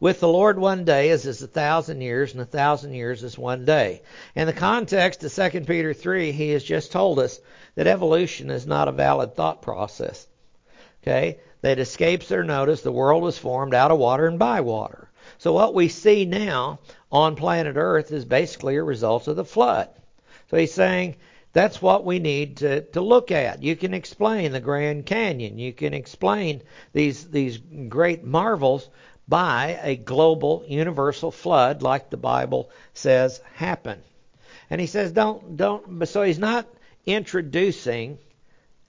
with 0.00 0.20
the 0.20 0.28
Lord 0.28 0.58
one 0.58 0.84
day 0.84 1.10
is 1.10 1.26
as 1.26 1.42
a 1.42 1.46
thousand 1.46 2.00
years, 2.00 2.32
and 2.32 2.40
a 2.40 2.46
thousand 2.46 2.94
years 2.94 3.22
is 3.22 3.36
one 3.36 3.64
day. 3.64 4.02
In 4.34 4.46
the 4.46 4.52
context 4.52 5.24
of 5.24 5.52
2 5.52 5.62
Peter 5.62 5.92
3, 5.92 6.32
he 6.32 6.50
has 6.50 6.64
just 6.64 6.92
told 6.92 7.18
us 7.18 7.40
that 7.74 7.86
evolution 7.86 8.50
is 8.50 8.66
not 8.66 8.88
a 8.88 8.92
valid 8.92 9.34
thought 9.34 9.60
process. 9.60 10.26
Okay? 11.02 11.38
That 11.68 11.78
escapes 11.78 12.28
their 12.28 12.44
notice. 12.44 12.80
The 12.80 12.90
world 12.90 13.22
was 13.22 13.36
formed 13.36 13.74
out 13.74 13.90
of 13.90 13.98
water 13.98 14.26
and 14.26 14.38
by 14.38 14.62
water. 14.62 15.10
So 15.36 15.52
what 15.52 15.74
we 15.74 15.88
see 15.88 16.24
now 16.24 16.78
on 17.12 17.36
planet 17.36 17.76
Earth 17.76 18.10
is 18.10 18.24
basically 18.24 18.76
a 18.76 18.82
result 18.82 19.28
of 19.28 19.36
the 19.36 19.44
flood. 19.44 19.90
So 20.48 20.56
he's 20.56 20.72
saying 20.72 21.16
that's 21.52 21.82
what 21.82 22.06
we 22.06 22.20
need 22.20 22.56
to, 22.58 22.80
to 22.92 23.02
look 23.02 23.30
at. 23.30 23.62
You 23.62 23.76
can 23.76 23.92
explain 23.92 24.52
the 24.52 24.60
Grand 24.60 25.04
Canyon. 25.04 25.58
You 25.58 25.74
can 25.74 25.92
explain 25.92 26.62
these 26.94 27.28
these 27.28 27.58
great 27.58 28.24
marvels 28.24 28.88
by 29.28 29.78
a 29.82 29.94
global 29.94 30.64
universal 30.66 31.30
flood 31.30 31.82
like 31.82 32.08
the 32.08 32.16
Bible 32.16 32.70
says 32.94 33.42
happened. 33.52 34.04
And 34.70 34.80
he 34.80 34.86
says 34.86 35.12
don't 35.12 35.58
don't 35.58 36.08
so 36.08 36.22
he's 36.22 36.38
not 36.38 36.66
introducing 37.04 38.16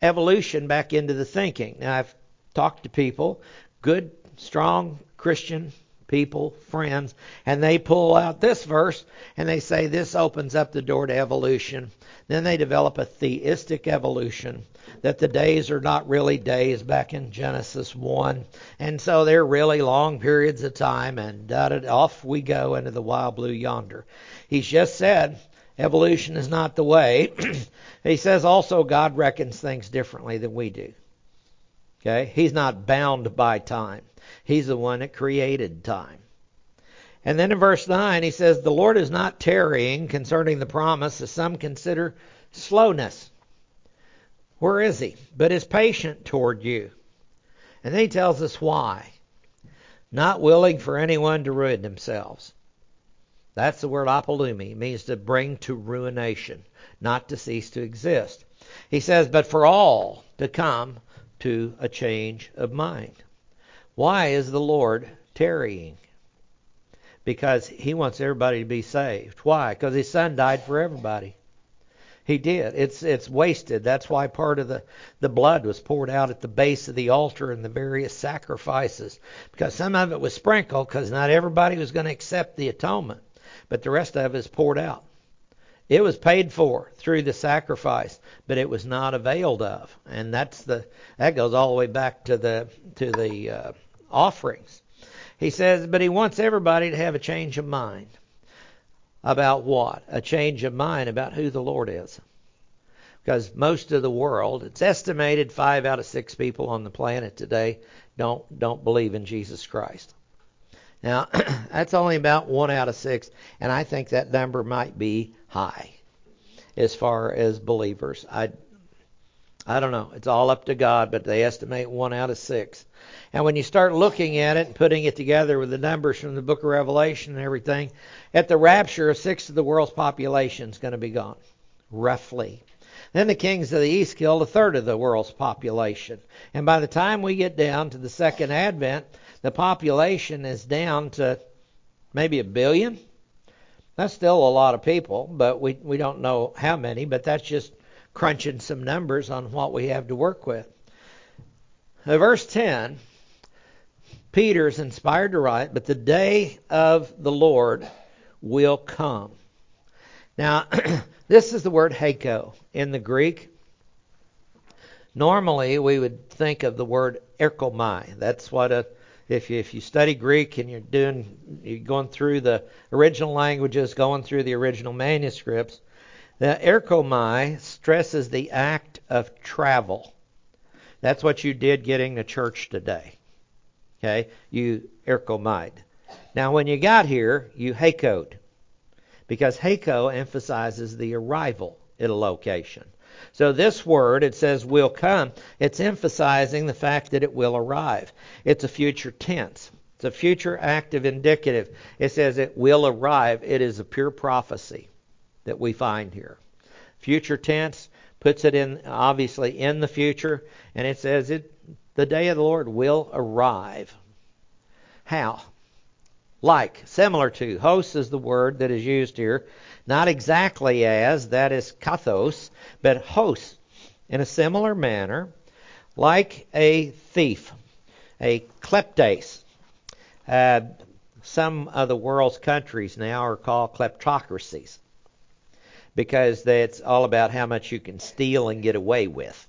evolution 0.02 0.68
back 0.68 0.94
into 0.94 1.14
the 1.14 1.26
thinking. 1.26 1.76
Now 1.82 1.98
I've 1.98 2.16
talked 2.54 2.84
to 2.84 2.90
people, 2.90 3.42
good, 3.82 4.12
strong 4.38 5.00
Christian 5.18 5.72
people, 6.10 6.52
friends, 6.70 7.14
and 7.46 7.64
they 7.64 7.78
pull 7.78 8.16
out 8.16 8.42
this 8.42 8.66
verse 8.66 9.06
and 9.38 9.48
they 9.48 9.60
say 9.60 9.88
this 9.88 10.16
opens 10.16 10.56
up 10.56 10.72
the 10.72 10.82
door 10.82 11.08
to 11.08 11.16
evolution. 11.16 11.92
Then 12.28 12.44
they 12.44 12.58
develop 12.58 12.98
a 12.98 13.06
theistic 13.06 13.88
evolution 13.88 14.66
that 15.02 15.20
the 15.20 15.28
days 15.28 15.72
are 15.72 15.80
not 15.80 16.10
really 16.10 16.38
days 16.38 16.84
back 16.84 17.14
in 17.14 17.32
Genesis 17.32 17.96
1. 17.96 18.46
And 18.80 19.00
so 19.00 19.24
they're 19.24 19.46
really 19.46 19.82
long 19.82 20.20
periods 20.20 20.64
of 20.64 20.74
time 20.74 21.18
and 21.18 21.48
da 21.48 21.70
off 21.88 22.26
we 22.26 22.42
go 22.42 22.76
into 22.76 22.92
the 22.92 23.02
wild 23.02 23.36
blue 23.36 23.52
yonder. 23.52 24.06
He's 24.48 24.68
just 24.68 24.96
said 24.96 25.40
evolution 25.78 26.36
is 26.36 26.50
not 26.50 26.76
the 26.76 26.84
way. 26.84 27.32
he 28.04 28.18
says 28.18 28.44
also 28.44 28.84
God 28.84 29.16
reckons 29.16 29.60
things 29.60 29.90
differently 29.90 30.38
than 30.40 30.54
we 30.54 30.70
do. 30.70 30.94
Okay? 32.02 32.32
He's 32.34 32.54
not 32.54 32.86
bound 32.86 33.36
by 33.36 33.60
time. 33.60 34.04
He's 34.44 34.68
the 34.68 34.78
one 34.78 35.00
that 35.00 35.14
created 35.14 35.84
time. 35.84 36.20
And 37.26 37.38
then 37.38 37.52
in 37.52 37.60
verse 37.60 37.88
9, 37.88 38.24
he 38.24 38.32
says, 38.32 38.62
The 38.62 38.72
Lord 38.72 38.98
is 38.98 39.12
not 39.12 39.40
tarrying 39.40 40.08
concerning 40.08 40.60
the 40.60 40.66
promise, 40.66 41.20
as 41.22 41.32
some 41.32 41.58
consider 41.58 42.16
slowness. 42.52 43.30
Where 44.60 44.82
is 44.82 45.00
he? 45.00 45.16
But 45.36 45.52
is 45.52 45.66
patient 45.66 46.26
toward 46.26 46.64
you. 46.64 46.92
And 47.84 47.94
then 47.94 48.02
he 48.02 48.08
tells 48.08 48.42
us 48.42 48.60
why. 48.62 49.12
Not 50.12 50.42
willing 50.42 50.80
for 50.80 50.98
anyone 50.98 51.44
to 51.44 51.52
ruin 51.52 51.82
themselves. 51.82 52.54
That's 53.56 53.82
the 53.82 53.90
word 53.90 54.08
apolumi. 54.08 54.76
Means 54.76 55.04
to 55.04 55.18
bring 55.18 55.58
to 55.58 55.76
ruination, 55.76 56.64
not 57.02 57.30
to 57.30 57.38
cease 57.38 57.70
to 57.72 57.82
exist. 57.82 58.46
He 58.90 59.02
says, 59.02 59.28
but 59.28 59.48
for 59.48 59.66
all 59.66 60.24
to 60.38 60.48
come 60.48 61.00
to 61.40 61.74
a 61.80 61.90
change 61.90 62.52
of 62.56 62.72
mind. 62.72 63.24
Why 63.96 64.28
is 64.28 64.52
the 64.52 64.60
Lord 64.60 65.10
tarrying? 65.34 65.98
Because 67.26 67.68
he 67.68 67.94
wants 67.94 68.22
everybody 68.22 68.60
to 68.60 68.66
be 68.66 68.82
saved. 68.82 69.40
Why? 69.40 69.74
Because 69.74 69.94
his 69.94 70.10
son 70.10 70.36
died 70.36 70.64
for 70.64 70.80
everybody. 70.80 71.36
He 72.24 72.38
did. 72.38 72.76
It's 72.76 73.02
it's 73.02 73.28
wasted. 73.28 73.84
That's 73.84 74.08
why 74.08 74.28
part 74.28 74.60
of 74.60 74.68
the 74.68 74.84
the 75.20 75.30
blood 75.30 75.66
was 75.66 75.80
poured 75.80 76.12
out 76.12 76.30
at 76.30 76.42
the 76.42 76.48
base 76.48 76.88
of 76.88 76.94
the 76.94 77.10
altar 77.10 77.52
and 77.52 77.66
the 77.66 77.70
various 77.70 78.14
sacrifices, 78.14 79.20
because 79.52 79.74
some 79.74 79.96
of 79.96 80.12
it 80.12 80.22
was 80.22 80.36
sprinkled, 80.36 80.88
because 80.88 81.10
not 81.10 81.32
everybody 81.32 81.76
was 81.76 81.92
going 81.92 82.06
to 82.06 82.12
accept 82.12 82.56
the 82.56 82.70
atonement, 82.70 83.22
but 83.68 83.82
the 83.82 83.90
rest 83.90 84.16
of 84.16 84.36
it 84.36 84.38
is 84.38 84.48
poured 84.48 84.78
out. 84.78 85.04
It 85.90 86.04
was 86.04 86.18
paid 86.18 86.54
for 86.54 86.92
through 86.98 87.24
the 87.24 87.34
sacrifice, 87.34 88.20
but 88.46 88.60
it 88.60 88.70
was 88.70 88.86
not 88.86 89.16
availed 89.16 89.64
of, 89.64 89.98
and 90.08 90.32
that's 90.32 90.62
the 90.62 90.86
that 91.18 91.36
goes 91.36 91.56
all 91.56 91.70
the 91.70 91.76
way 91.76 91.88
back 91.88 92.26
to 92.26 92.38
the 92.38 92.68
to 92.96 93.12
the 93.12 93.50
uh, 93.50 93.72
offerings. 94.12 94.84
He 95.40 95.50
says, 95.50 95.88
but 95.88 96.02
he 96.02 96.10
wants 96.10 96.38
everybody 96.38 96.92
to 96.92 96.98
have 96.98 97.16
a 97.16 97.20
change 97.20 97.58
of 97.58 97.66
mind. 97.66 98.10
About 99.24 99.64
what? 99.64 100.04
A 100.08 100.22
change 100.22 100.64
of 100.64 100.74
mind 100.74 101.10
about 101.10 101.34
who 101.34 101.50
the 101.50 101.62
Lord 101.62 101.90
is. 101.90 102.22
Because 103.24 103.56
most 103.56 103.92
of 103.92 104.02
the 104.02 104.12
world, 104.12 104.64
it's 104.64 104.82
estimated 104.82 105.52
five 105.52 105.86
out 105.86 106.00
of 106.00 106.06
six 106.06 106.36
people 106.36 106.70
on 106.70 106.84
the 106.84 106.90
planet 106.90 107.36
today 107.36 107.80
don't 108.18 108.60
don't 108.60 108.84
believe 108.84 109.16
in 109.16 109.26
Jesus 109.26 109.66
Christ. 109.66 110.14
Now, 111.02 111.28
that's 111.72 111.94
only 111.94 112.16
about 112.16 112.48
one 112.48 112.72
out 112.72 112.90
of 112.90 112.96
six, 112.96 113.30
and 113.60 113.72
I 113.72 113.84
think 113.84 114.10
that 114.10 114.32
number 114.32 114.64
might 114.64 114.98
be 114.98 115.34
high 115.48 115.92
as 116.76 116.96
far 116.96 117.34
as 117.34 117.60
believers. 117.60 118.26
I 118.32 118.52
I 119.68 119.80
don't 119.80 119.92
know. 119.92 120.10
It's 120.16 120.26
all 120.26 120.50
up 120.50 120.66
to 120.66 120.74
God, 120.74 121.12
but 121.12 121.24
they 121.24 121.44
estimate 121.44 121.92
one 121.92 122.12
out 122.12 122.32
of 122.32 122.40
six. 122.40 122.86
And 123.34 123.46
when 123.46 123.56
you 123.56 123.62
start 123.62 123.94
looking 123.94 124.40
at 124.40 124.58
it 124.58 124.66
and 124.66 124.76
putting 124.76 125.04
it 125.04 125.16
together 125.16 125.60
with 125.60 125.70
the 125.70 125.78
numbers 125.78 126.20
from 126.20 126.34
the 126.34 126.42
book 126.42 126.60
of 126.60 126.66
Revelation 126.66 127.36
and 127.36 127.46
everything, 127.46 127.92
at 128.34 128.48
the 128.48 128.58
rapture, 128.58 129.12
a 129.12 129.16
sixth 129.16 129.50
of 129.50 129.54
the 129.56 129.64
world's 129.64 129.92
population 129.92 130.72
is 130.72 130.80
going 130.80 130.94
to 130.94 130.98
be 130.98 131.12
gone, 131.12 131.36
roughly. 131.92 132.64
Then 133.14 133.28
the 133.28 133.36
kings 133.36 133.72
of 133.72 133.82
the 133.82 133.90
east 133.90 134.18
killed 134.18 134.42
a 134.42 134.48
third 134.48 134.76
of 134.76 134.86
the 134.86 134.98
world's 134.98 135.32
population. 135.32 136.20
And 136.54 136.66
by 136.66 136.80
the 136.80 136.88
time 136.88 137.22
we 137.22 137.36
get 137.36 137.56
down 137.56 137.92
to 137.92 138.00
the 138.00 138.10
second 138.10 138.52
advent, 138.52 139.06
the 139.42 139.52
population 139.52 140.46
is 140.46 140.66
down 140.66 141.12
to 141.12 141.40
maybe 142.14 142.40
a 142.40 142.44
billion. 142.44 143.00
That's 143.96 144.14
still 144.14 144.48
a 144.48 144.50
lot 144.50 144.76
of 144.76 144.84
people, 144.84 145.28
but 145.32 145.60
we, 145.60 145.74
we 145.82 145.98
don't 145.98 146.22
know 146.22 146.54
how 146.56 146.78
many, 146.78 147.06
but 147.06 147.24
that's 147.24 147.44
just 147.44 147.74
crunching 148.14 148.60
some 148.60 148.84
numbers 148.84 149.30
on 149.30 149.52
what 149.52 149.74
we 149.74 149.88
have 149.88 150.08
to 150.08 150.16
work 150.16 150.48
with. 150.48 150.68
Now, 152.06 152.18
verse 152.18 152.46
10 152.46 152.98
Peter 154.32 154.68
is 154.68 154.78
inspired 154.78 155.32
to 155.32 155.40
write, 155.40 155.74
but 155.74 155.86
the 155.86 155.96
day 155.96 156.60
of 156.70 157.12
the 157.18 157.32
Lord 157.32 157.88
will 158.42 158.78
come. 158.78 159.32
Now, 160.38 160.68
this 161.28 161.54
is 161.54 161.64
the 161.64 161.72
word 161.72 161.94
hako 161.94 162.54
in 162.72 162.92
the 162.92 163.00
Greek. 163.00 163.50
Normally, 165.16 165.80
we 165.80 165.98
would 165.98 166.30
think 166.30 166.62
of 166.62 166.78
the 166.78 166.86
word 166.86 167.20
erkomai. 167.40 168.18
That's 168.20 168.52
what 168.52 168.72
a 168.72 168.86
if 169.30 169.50
you, 169.50 169.60
if 169.60 169.74
you 169.76 169.82
study 169.82 170.16
Greek 170.16 170.58
and 170.58 170.70
you're 170.70 170.80
doing 170.80 171.62
you're 171.64 171.80
going 171.80 172.08
through 172.08 172.42
the 172.42 172.64
original 172.92 173.34
languages, 173.34 173.94
going 173.94 174.24
through 174.24 174.44
the 174.44 174.56
original 174.56 174.92
manuscripts, 174.92 175.80
the 176.40 176.60
erkomai 176.62 177.60
stresses 177.60 178.30
the 178.30 178.52
act 178.52 179.00
of 179.10 179.40
travel. 179.42 180.14
That's 181.02 181.24
what 181.24 181.44
you 181.44 181.54
did 181.54 181.84
getting 181.84 182.16
to 182.16 182.24
church 182.24 182.70
today. 182.70 183.20
Okay? 184.00 184.30
You 184.50 184.90
erkomide. 185.06 185.84
Now, 186.34 186.52
when 186.52 186.68
you 186.68 186.78
got 186.78 187.06
here, 187.06 187.52
you 187.56 187.74
hakoed. 187.74 188.34
Because 189.28 189.58
hako 189.58 190.08
emphasizes 190.08 190.98
the 190.98 191.14
arrival 191.14 191.78
at 192.00 192.10
a 192.10 192.16
location. 192.16 192.86
So 193.40 193.54
this 193.54 193.86
word, 193.86 194.26
it 194.26 194.36
says 194.36 194.66
will 194.66 194.90
come, 194.90 195.32
it's 195.60 195.80
emphasizing 195.80 196.66
the 196.66 196.74
fact 196.74 197.12
that 197.12 197.24
it 197.24 197.34
will 197.34 197.56
arrive. 197.56 198.12
It's 198.44 198.66
a 198.66 198.68
future 198.68 199.12
tense. 199.12 199.72
It's 199.96 200.04
a 200.04 200.12
future 200.12 200.58
active 200.58 201.06
indicative. 201.06 201.74
It 202.00 202.10
says 202.10 202.38
it 202.38 202.58
will 202.58 202.86
arrive. 202.86 203.42
It 203.46 203.62
is 203.62 203.80
a 203.80 203.86
pure 203.86 204.12
prophecy 204.12 204.90
that 205.46 205.58
we 205.58 205.72
find 205.72 206.14
here. 206.14 206.38
Future 206.98 207.38
tense 207.38 207.88
puts 208.20 208.44
it 208.44 208.56
in 208.56 208.82
obviously 208.86 209.58
in 209.58 209.80
the 209.80 209.88
future, 209.88 210.44
and 210.76 210.86
it 210.86 210.98
says 210.98 211.30
it 211.30 211.50
the 211.96 212.06
day 212.06 212.28
of 212.28 212.36
the 212.36 212.44
Lord 212.44 212.68
will 212.68 213.10
arrive. 213.14 213.96
How? 215.06 215.42
Like, 216.42 216.82
similar 216.84 217.30
to. 217.30 217.58
Hos 217.58 217.96
is 217.96 218.10
the 218.10 218.18
word 218.18 218.60
that 218.60 218.70
is 218.70 218.86
used 218.86 219.16
here. 219.16 219.48
Not 219.90 220.08
exactly 220.08 220.86
as, 220.86 221.30
that 221.30 221.52
is 221.52 221.72
kathos, 221.72 222.52
but 222.84 222.98
hos. 222.98 223.58
In 224.08 224.22
a 224.22 224.26
similar 224.26 224.76
manner, 224.76 225.30
like 225.96 226.48
a 226.54 226.92
thief, 226.92 227.52
a 228.22 228.42
kleptes. 228.62 229.42
Uh, 230.28 230.62
some 231.24 231.70
of 231.70 231.88
the 231.88 231.96
world's 231.96 232.38
countries 232.38 233.00
now 233.00 233.22
are 233.22 233.36
called 233.36 233.74
kleptocracies 233.74 234.78
because 235.96 236.46
it's 236.46 236.82
all 236.82 237.04
about 237.04 237.32
how 237.32 237.48
much 237.48 237.72
you 237.72 237.80
can 237.80 238.00
steal 238.00 238.50
and 238.50 238.62
get 238.62 238.76
away 238.76 239.08
with 239.08 239.48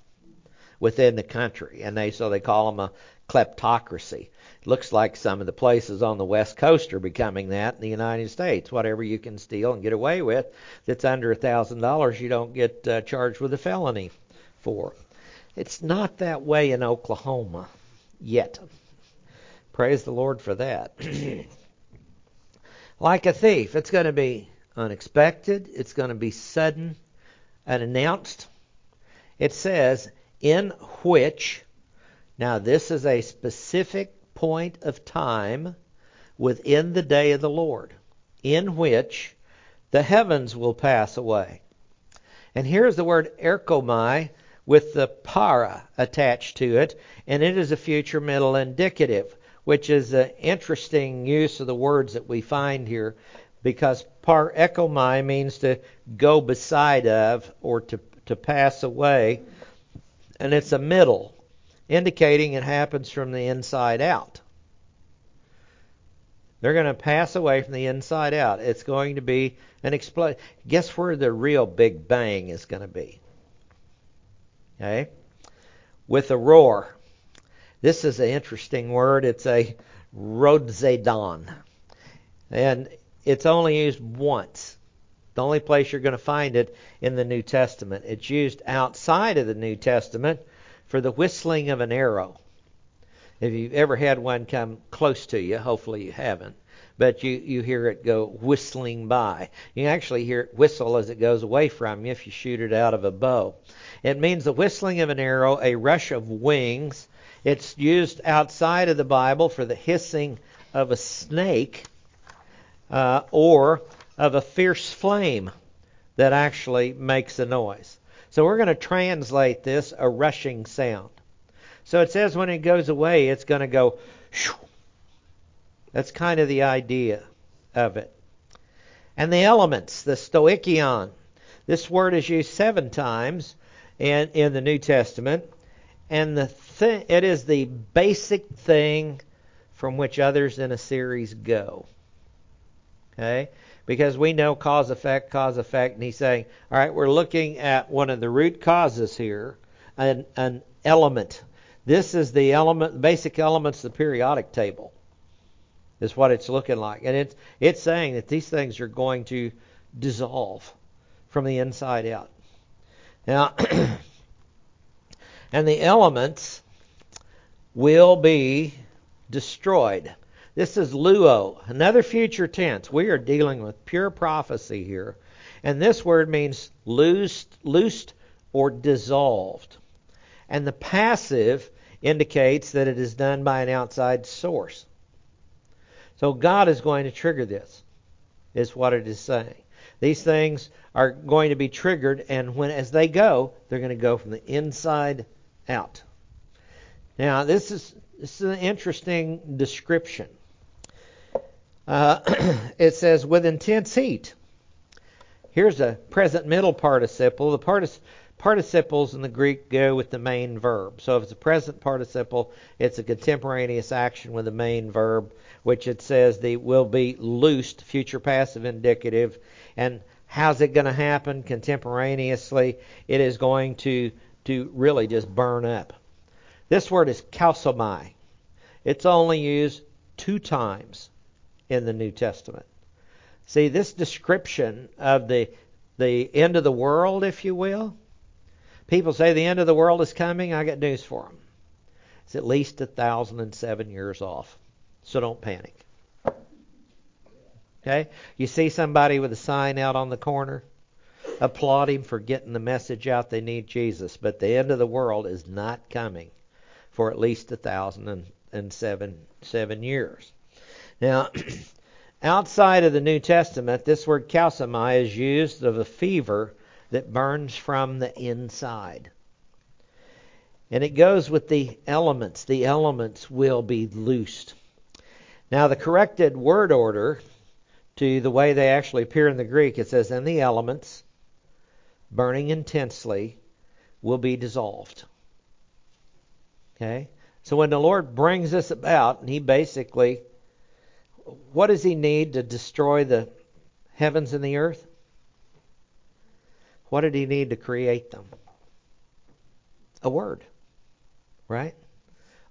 within 0.79 1.15
the 1.15 1.21
country, 1.21 1.83
and 1.83 1.95
they 1.95 2.09
so 2.09 2.31
they 2.31 2.39
call 2.39 2.71
them 2.71 2.79
a 2.79 2.91
kleptocracy. 3.29 4.29
Looks 4.63 4.91
like 4.91 5.15
some 5.15 5.39
of 5.39 5.47
the 5.47 5.53
places 5.53 6.03
on 6.03 6.19
the 6.19 6.25
west 6.25 6.55
coast 6.55 6.93
are 6.93 6.99
becoming 6.99 7.49
that 7.49 7.75
in 7.75 7.81
the 7.81 7.89
United 7.89 8.29
States. 8.29 8.71
Whatever 8.71 9.01
you 9.01 9.17
can 9.17 9.39
steal 9.39 9.73
and 9.73 9.81
get 9.81 9.91
away 9.91 10.21
with 10.21 10.45
that's 10.85 11.03
under 11.03 11.31
a 11.31 11.35
thousand 11.35 11.79
dollars, 11.79 12.21
you 12.21 12.29
don't 12.29 12.53
get 12.53 12.87
uh, 12.87 13.01
charged 13.01 13.39
with 13.39 13.53
a 13.53 13.57
felony 13.57 14.11
for. 14.59 14.93
It's 15.55 15.81
not 15.81 16.19
that 16.19 16.43
way 16.43 16.71
in 16.71 16.83
Oklahoma 16.83 17.67
yet. 18.19 18.59
Praise 19.73 20.03
the 20.03 20.13
Lord 20.13 20.39
for 20.39 20.53
that. 20.53 20.93
like 22.99 23.25
a 23.25 23.33
thief, 23.33 23.75
it's 23.75 23.89
going 23.89 24.05
to 24.05 24.13
be 24.13 24.47
unexpected, 24.77 25.69
it's 25.73 25.93
going 25.93 26.09
to 26.09 26.15
be 26.15 26.29
sudden, 26.29 26.95
unannounced. 27.65 28.47
It 29.39 29.53
says, 29.53 30.11
in 30.39 30.69
which, 31.01 31.63
now 32.37 32.59
this 32.59 32.91
is 32.91 33.07
a 33.07 33.21
specific 33.21 34.20
point 34.41 34.79
of 34.81 35.05
time 35.05 35.75
within 36.35 36.93
the 36.93 37.01
day 37.03 37.31
of 37.31 37.41
the 37.41 37.49
Lord, 37.49 37.93
in 38.41 38.75
which 38.75 39.35
the 39.91 40.01
heavens 40.01 40.55
will 40.55 40.73
pass 40.73 41.15
away. 41.15 41.61
And 42.55 42.65
here's 42.65 42.95
the 42.95 43.03
word 43.03 43.37
erkomai 43.37 44.31
with 44.65 44.95
the 44.95 45.05
para 45.05 45.87
attached 45.95 46.57
to 46.57 46.77
it, 46.77 46.99
and 47.27 47.43
it 47.43 47.55
is 47.55 47.71
a 47.71 47.77
future 47.77 48.19
middle 48.19 48.55
indicative, 48.55 49.37
which 49.63 49.91
is 49.91 50.11
an 50.11 50.31
interesting 50.39 51.27
use 51.27 51.59
of 51.59 51.67
the 51.67 51.75
words 51.75 52.13
that 52.13 52.27
we 52.27 52.41
find 52.41 52.87
here 52.87 53.15
because 53.61 54.03
par 54.23 54.51
ekomai 54.57 55.23
means 55.23 55.59
to 55.59 55.79
go 56.17 56.41
beside 56.41 57.05
of 57.05 57.53
or 57.61 57.79
to, 57.79 57.99
to 58.25 58.35
pass 58.35 58.81
away, 58.81 59.41
and 60.39 60.51
it's 60.51 60.71
a 60.71 60.79
middle, 60.79 61.35
indicating 61.91 62.53
it 62.53 62.63
happens 62.63 63.11
from 63.11 63.33
the 63.33 63.47
inside 63.47 63.99
out. 63.99 64.39
They're 66.61 66.73
going 66.73 66.85
to 66.85 66.93
pass 66.93 67.35
away 67.35 67.63
from 67.63 67.73
the 67.73 67.87
inside 67.87 68.33
out. 68.33 68.61
It's 68.61 68.83
going 68.83 69.15
to 69.15 69.21
be 69.21 69.57
an 69.83 69.93
explosion. 69.93 70.37
Guess 70.65 70.95
where 70.95 71.17
the 71.17 71.33
real 71.33 71.65
big 71.65 72.07
bang 72.07 72.47
is 72.47 72.63
going 72.63 72.81
to 72.81 72.87
be? 72.87 73.19
Okay? 74.79 75.09
With 76.07 76.31
a 76.31 76.37
roar. 76.37 76.95
This 77.81 78.05
is 78.05 78.21
an 78.21 78.29
interesting 78.29 78.93
word. 78.93 79.25
It's 79.25 79.45
a 79.45 79.75
rodzedon. 80.17 81.53
And 82.51 82.87
it's 83.25 83.45
only 83.45 83.83
used 83.83 83.99
once. 83.99 84.77
The 85.33 85.43
only 85.43 85.59
place 85.59 85.91
you're 85.91 85.99
going 85.99 86.13
to 86.13 86.17
find 86.17 86.55
it 86.55 86.73
in 87.01 87.17
the 87.17 87.25
New 87.25 87.41
Testament. 87.41 88.05
It's 88.07 88.29
used 88.29 88.61
outside 88.65 89.37
of 89.37 89.47
the 89.47 89.55
New 89.55 89.75
Testament 89.75 90.39
for 90.91 90.99
the 90.99 91.09
whistling 91.09 91.69
of 91.69 91.79
an 91.79 91.93
arrow. 91.93 92.37
If 93.39 93.53
you've 93.53 93.73
ever 93.73 93.95
had 93.95 94.19
one 94.19 94.45
come 94.45 94.79
close 94.91 95.25
to 95.27 95.39
you, 95.39 95.57
hopefully 95.57 96.03
you 96.03 96.11
haven't, 96.11 96.57
but 96.97 97.23
you, 97.23 97.31
you 97.31 97.61
hear 97.61 97.87
it 97.87 98.03
go 98.03 98.25
whistling 98.25 99.07
by. 99.07 99.51
You 99.73 99.85
actually 99.85 100.25
hear 100.25 100.41
it 100.41 100.53
whistle 100.53 100.97
as 100.97 101.09
it 101.09 101.17
goes 101.17 101.43
away 101.43 101.69
from 101.69 102.05
you 102.05 102.11
if 102.11 102.25
you 102.25 102.33
shoot 102.33 102.59
it 102.59 102.73
out 102.73 102.93
of 102.93 103.05
a 103.05 103.11
bow. 103.11 103.55
It 104.03 104.19
means 104.19 104.43
the 104.43 104.51
whistling 104.51 104.99
of 104.99 105.09
an 105.09 105.17
arrow, 105.17 105.61
a 105.61 105.75
rush 105.75 106.11
of 106.11 106.29
wings. 106.29 107.07
It's 107.45 107.77
used 107.77 108.19
outside 108.25 108.89
of 108.89 108.97
the 108.97 109.05
Bible 109.05 109.47
for 109.47 109.63
the 109.63 109.75
hissing 109.75 110.39
of 110.73 110.91
a 110.91 110.97
snake 110.97 111.85
uh, 112.89 113.21
or 113.31 113.81
of 114.17 114.35
a 114.35 114.41
fierce 114.41 114.91
flame 114.91 115.51
that 116.17 116.33
actually 116.33 116.91
makes 116.91 117.39
a 117.39 117.45
noise. 117.45 117.97
So 118.31 118.45
we're 118.45 118.57
going 118.57 118.67
to 118.67 118.75
translate 118.75 119.63
this 119.63 119.93
a 119.97 120.09
rushing 120.09 120.65
sound. 120.65 121.09
So 121.83 122.01
it 122.01 122.11
says 122.11 122.35
when 122.35 122.49
it 122.49 122.59
goes 122.59 122.89
away, 122.89 123.27
it's 123.27 123.43
going 123.43 123.61
to 123.61 123.67
go. 123.67 123.99
Shoo. 124.31 124.53
That's 125.91 126.11
kind 126.11 126.39
of 126.39 126.47
the 126.47 126.63
idea 126.63 127.23
of 127.75 127.97
it. 127.97 128.13
And 129.17 129.31
the 129.31 129.43
elements, 129.43 130.03
the 130.03 130.13
stoichion, 130.13 131.11
This 131.65 131.89
word 131.89 132.13
is 132.13 132.29
used 132.29 132.51
seven 132.51 132.89
times 132.89 133.55
in, 133.99 134.29
in 134.29 134.53
the 134.53 134.61
New 134.61 134.77
Testament, 134.77 135.43
and 136.09 136.37
the 136.37 136.47
thi- 136.47 137.05
it 137.09 137.23
is 137.23 137.43
the 137.43 137.65
basic 137.65 138.47
thing 138.49 139.19
from 139.73 139.97
which 139.97 140.19
others 140.19 140.59
in 140.59 140.71
a 140.71 140.77
series 140.77 141.33
go. 141.33 141.85
Okay? 143.13 143.49
Because 143.85 144.17
we 144.17 144.33
know 144.33 144.55
cause 144.55 144.89
effect, 144.89 145.31
cause 145.31 145.57
effect, 145.57 145.95
and 145.95 146.03
he's 146.03 146.17
saying, 146.17 146.45
all 146.71 146.77
right, 146.77 146.93
we're 146.93 147.09
looking 147.09 147.57
at 147.57 147.89
one 147.89 148.09
of 148.09 148.19
the 148.19 148.29
root 148.29 148.61
causes 148.61 149.17
here, 149.17 149.57
an, 149.97 150.25
an 150.35 150.61
element. 150.85 151.43
This 151.85 152.13
is 152.13 152.31
the 152.31 152.53
element, 152.53 153.01
basic 153.01 153.39
elements 153.39 153.83
of 153.83 153.91
the 153.91 153.97
periodic 153.97 154.51
table. 154.51 154.93
Is 155.99 156.17
what 156.17 156.31
it's 156.31 156.49
looking 156.49 156.77
like, 156.77 157.01
and 157.03 157.15
it's 157.15 157.35
it's 157.59 157.79
saying 157.79 158.15
that 158.15 158.27
these 158.27 158.49
things 158.49 158.79
are 158.79 158.87
going 158.87 159.25
to 159.25 159.51
dissolve 159.97 160.73
from 161.29 161.45
the 161.45 161.59
inside 161.59 162.07
out. 162.07 162.31
Now, 163.27 163.53
and 165.51 165.67
the 165.67 165.79
elements 165.79 166.63
will 167.75 168.15
be 168.15 168.73
destroyed. 169.29 170.13
This 170.53 170.75
is 170.75 170.93
luo, 170.93 171.61
another 171.69 172.03
future 172.03 172.47
tense. 172.47 172.91
We 172.91 173.09
are 173.09 173.17
dealing 173.17 173.63
with 173.63 173.85
pure 173.85 174.09
prophecy 174.09 174.83
here. 174.83 175.17
And 175.63 175.81
this 175.81 176.03
word 176.03 176.29
means 176.29 176.71
loosed, 176.85 177.57
loosed 177.63 178.13
or 178.51 178.69
dissolved. 178.69 179.77
And 180.49 180.67
the 180.67 180.73
passive 180.73 181.69
indicates 182.01 182.71
that 182.71 182.89
it 182.89 182.97
is 182.97 183.13
done 183.13 183.43
by 183.43 183.61
an 183.61 183.69
outside 183.69 184.25
source. 184.25 184.85
So 186.17 186.33
God 186.33 186.67
is 186.67 186.81
going 186.81 187.05
to 187.05 187.11
trigger 187.11 187.45
this, 187.45 187.83
is 188.53 188.75
what 188.75 188.93
it 188.93 189.07
is 189.07 189.19
saying. 189.19 189.55
These 190.01 190.21
things 190.23 190.69
are 190.93 191.11
going 191.11 191.49
to 191.49 191.55
be 191.55 191.69
triggered, 191.69 192.25
and 192.27 192.55
when 192.55 192.71
as 192.71 192.91
they 192.91 193.07
go, 193.07 193.53
they're 193.69 193.79
going 193.79 193.89
to 193.89 193.95
go 193.95 194.17
from 194.17 194.31
the 194.31 194.45
inside 194.45 195.25
out. 195.69 196.03
Now, 197.17 197.43
this 197.43 197.71
is 197.71 197.95
this 198.19 198.41
is 198.41 198.51
an 198.51 198.59
interesting 198.59 199.57
description. 199.57 200.27
Uh, 201.91 202.21
it 202.77 202.95
says 202.95 203.25
with 203.25 203.45
intense 203.45 203.93
heat. 203.93 204.33
Here's 205.51 205.81
a 205.81 205.99
present 206.09 206.47
middle 206.47 206.71
participle. 206.71 207.51
The 207.51 207.59
partic- 207.59 207.99
participles 208.37 209.13
in 209.13 209.21
the 209.21 209.27
Greek 209.27 209.67
go 209.67 209.93
with 209.93 210.09
the 210.09 210.17
main 210.17 210.57
verb. 210.57 211.01
So 211.01 211.17
if 211.17 211.23
it's 211.23 211.33
a 211.33 211.35
present 211.35 211.81
participle, 211.81 212.53
it's 212.79 212.97
a 212.97 213.03
contemporaneous 213.03 213.91
action 213.91 214.31
with 214.31 214.45
the 214.45 214.51
main 214.51 214.89
verb 214.89 215.33
which 215.63 215.85
it 215.85 216.01
says 216.01 216.39
the 216.39 216.55
will 216.55 216.85
be 216.85 217.17
loosed, 217.19 217.83
future 217.83 218.21
passive 218.21 218.63
indicative. 218.63 219.37
And 219.75 219.99
how's 220.27 220.61
it 220.61 220.73
going 220.73 220.85
to 220.85 220.93
happen 220.93 221.43
contemporaneously? 221.43 222.77
It 223.09 223.19
is 223.19 223.37
going 223.37 223.75
to 223.75 224.11
to 224.45 224.71
really 224.73 225.07
just 225.07 225.27
burn 225.27 225.65
up. 225.65 225.91
This 226.69 226.89
word 226.89 227.09
is 227.09 227.21
kalsomai. 227.21 228.13
It's 228.85 229.05
only 229.05 229.41
used 229.41 229.83
two 230.15 230.39
times 230.39 231.09
in 231.71 231.85
the 231.85 231.93
New 231.93 232.11
Testament. 232.11 232.65
See, 233.45 233.69
this 233.69 233.93
description 233.93 234.89
of 234.99 235.27
the 235.27 235.49
the 235.97 236.35
end 236.35 236.57
of 236.57 236.63
the 236.63 236.71
world, 236.71 237.23
if 237.23 237.45
you 237.45 237.53
will, 237.53 237.95
people 238.87 239.13
say 239.13 239.33
the 239.33 239.45
end 239.45 239.59
of 239.59 239.67
the 239.67 239.75
world 239.75 240.01
is 240.01 240.13
coming. 240.13 240.53
I 240.53 240.63
got 240.63 240.79
news 240.79 241.03
for 241.03 241.23
them. 241.23 241.37
It's 242.25 242.35
at 242.35 242.45
least 242.45 242.81
a 242.81 242.85
thousand 242.85 243.39
and 243.39 243.53
seven 243.53 243.89
years 243.89 244.21
off. 244.21 244.57
So 245.03 245.19
don't 245.19 245.39
panic. 245.39 245.75
Okay? 247.81 248.09
You 248.37 248.47
see 248.47 248.69
somebody 248.69 249.19
with 249.19 249.31
a 249.31 249.37
sign 249.37 249.77
out 249.77 249.95
on 249.95 250.09
the 250.09 250.17
corner, 250.17 250.63
applaud 251.39 251.89
him 251.89 252.03
for 252.03 252.19
getting 252.19 252.53
the 252.53 252.59
message 252.59 253.07
out 253.07 253.29
they 253.29 253.41
need 253.41 253.67
Jesus. 253.67 254.17
But 254.17 254.39
the 254.39 254.57
end 254.57 254.71
of 254.71 254.79
the 254.79 254.87
world 254.87 255.27
is 255.27 255.47
not 255.47 255.89
coming 255.89 256.31
for 256.91 257.11
at 257.11 257.19
least 257.19 257.51
a 257.51 257.57
thousand 257.57 258.25
and 258.51 258.73
seven 258.73 259.17
seven 259.41 259.83
years. 259.83 260.31
Now, 261.01 261.29
outside 262.23 262.83
of 262.83 262.93
the 262.93 263.01
New 263.01 263.19
Testament, 263.19 263.83
this 263.83 264.05
word 264.05 264.29
kalsomai 264.29 265.01
is 265.01 265.17
used 265.17 265.63
of 265.63 265.77
a 265.77 265.85
fever 265.85 266.53
that 266.91 267.11
burns 267.11 267.57
from 267.57 267.99
the 267.99 268.17
inside. 268.17 269.09
And 270.69 270.83
it 270.83 270.91
goes 270.91 271.29
with 271.29 271.47
the 271.47 271.77
elements. 271.87 272.45
The 272.45 272.65
elements 272.65 273.29
will 273.29 273.63
be 273.63 273.87
loosed. 273.87 274.53
Now, 275.51 275.67
the 275.67 275.75
corrected 275.75 276.37
word 276.37 276.71
order 276.71 277.19
to 277.97 278.21
the 278.21 278.31
way 278.31 278.53
they 278.53 278.69
actually 278.69 279.03
appear 279.03 279.27
in 279.27 279.37
the 279.37 279.43
Greek, 279.43 279.77
it 279.77 279.87
says, 279.87 280.11
and 280.11 280.25
the 280.25 280.39
elements, 280.39 281.03
burning 282.09 282.49
intensely, 282.49 283.37
will 284.01 284.17
be 284.17 284.37
dissolved. 284.37 285.03
Okay? 286.75 287.09
So 287.43 287.57
when 287.57 287.69
the 287.69 287.79
Lord 287.79 288.15
brings 288.15 288.51
this 288.51 288.71
about, 288.71 289.19
and 289.19 289.29
He 289.29 289.39
basically, 289.39 290.21
what 291.53 291.67
does 291.67 291.83
He 291.83 291.95
need 291.95 292.33
to 292.33 292.43
destroy 292.43 293.03
the 293.03 293.29
heavens 293.93 294.33
and 294.33 294.43
the 294.43 294.57
earth? 294.57 294.85
What 296.89 297.01
did 297.01 297.15
He 297.15 297.25
need 297.25 297.51
to 297.51 297.55
create 297.55 298.11
them? 298.11 298.25
A 300.03 300.09
word. 300.09 300.43
Right? 301.47 301.75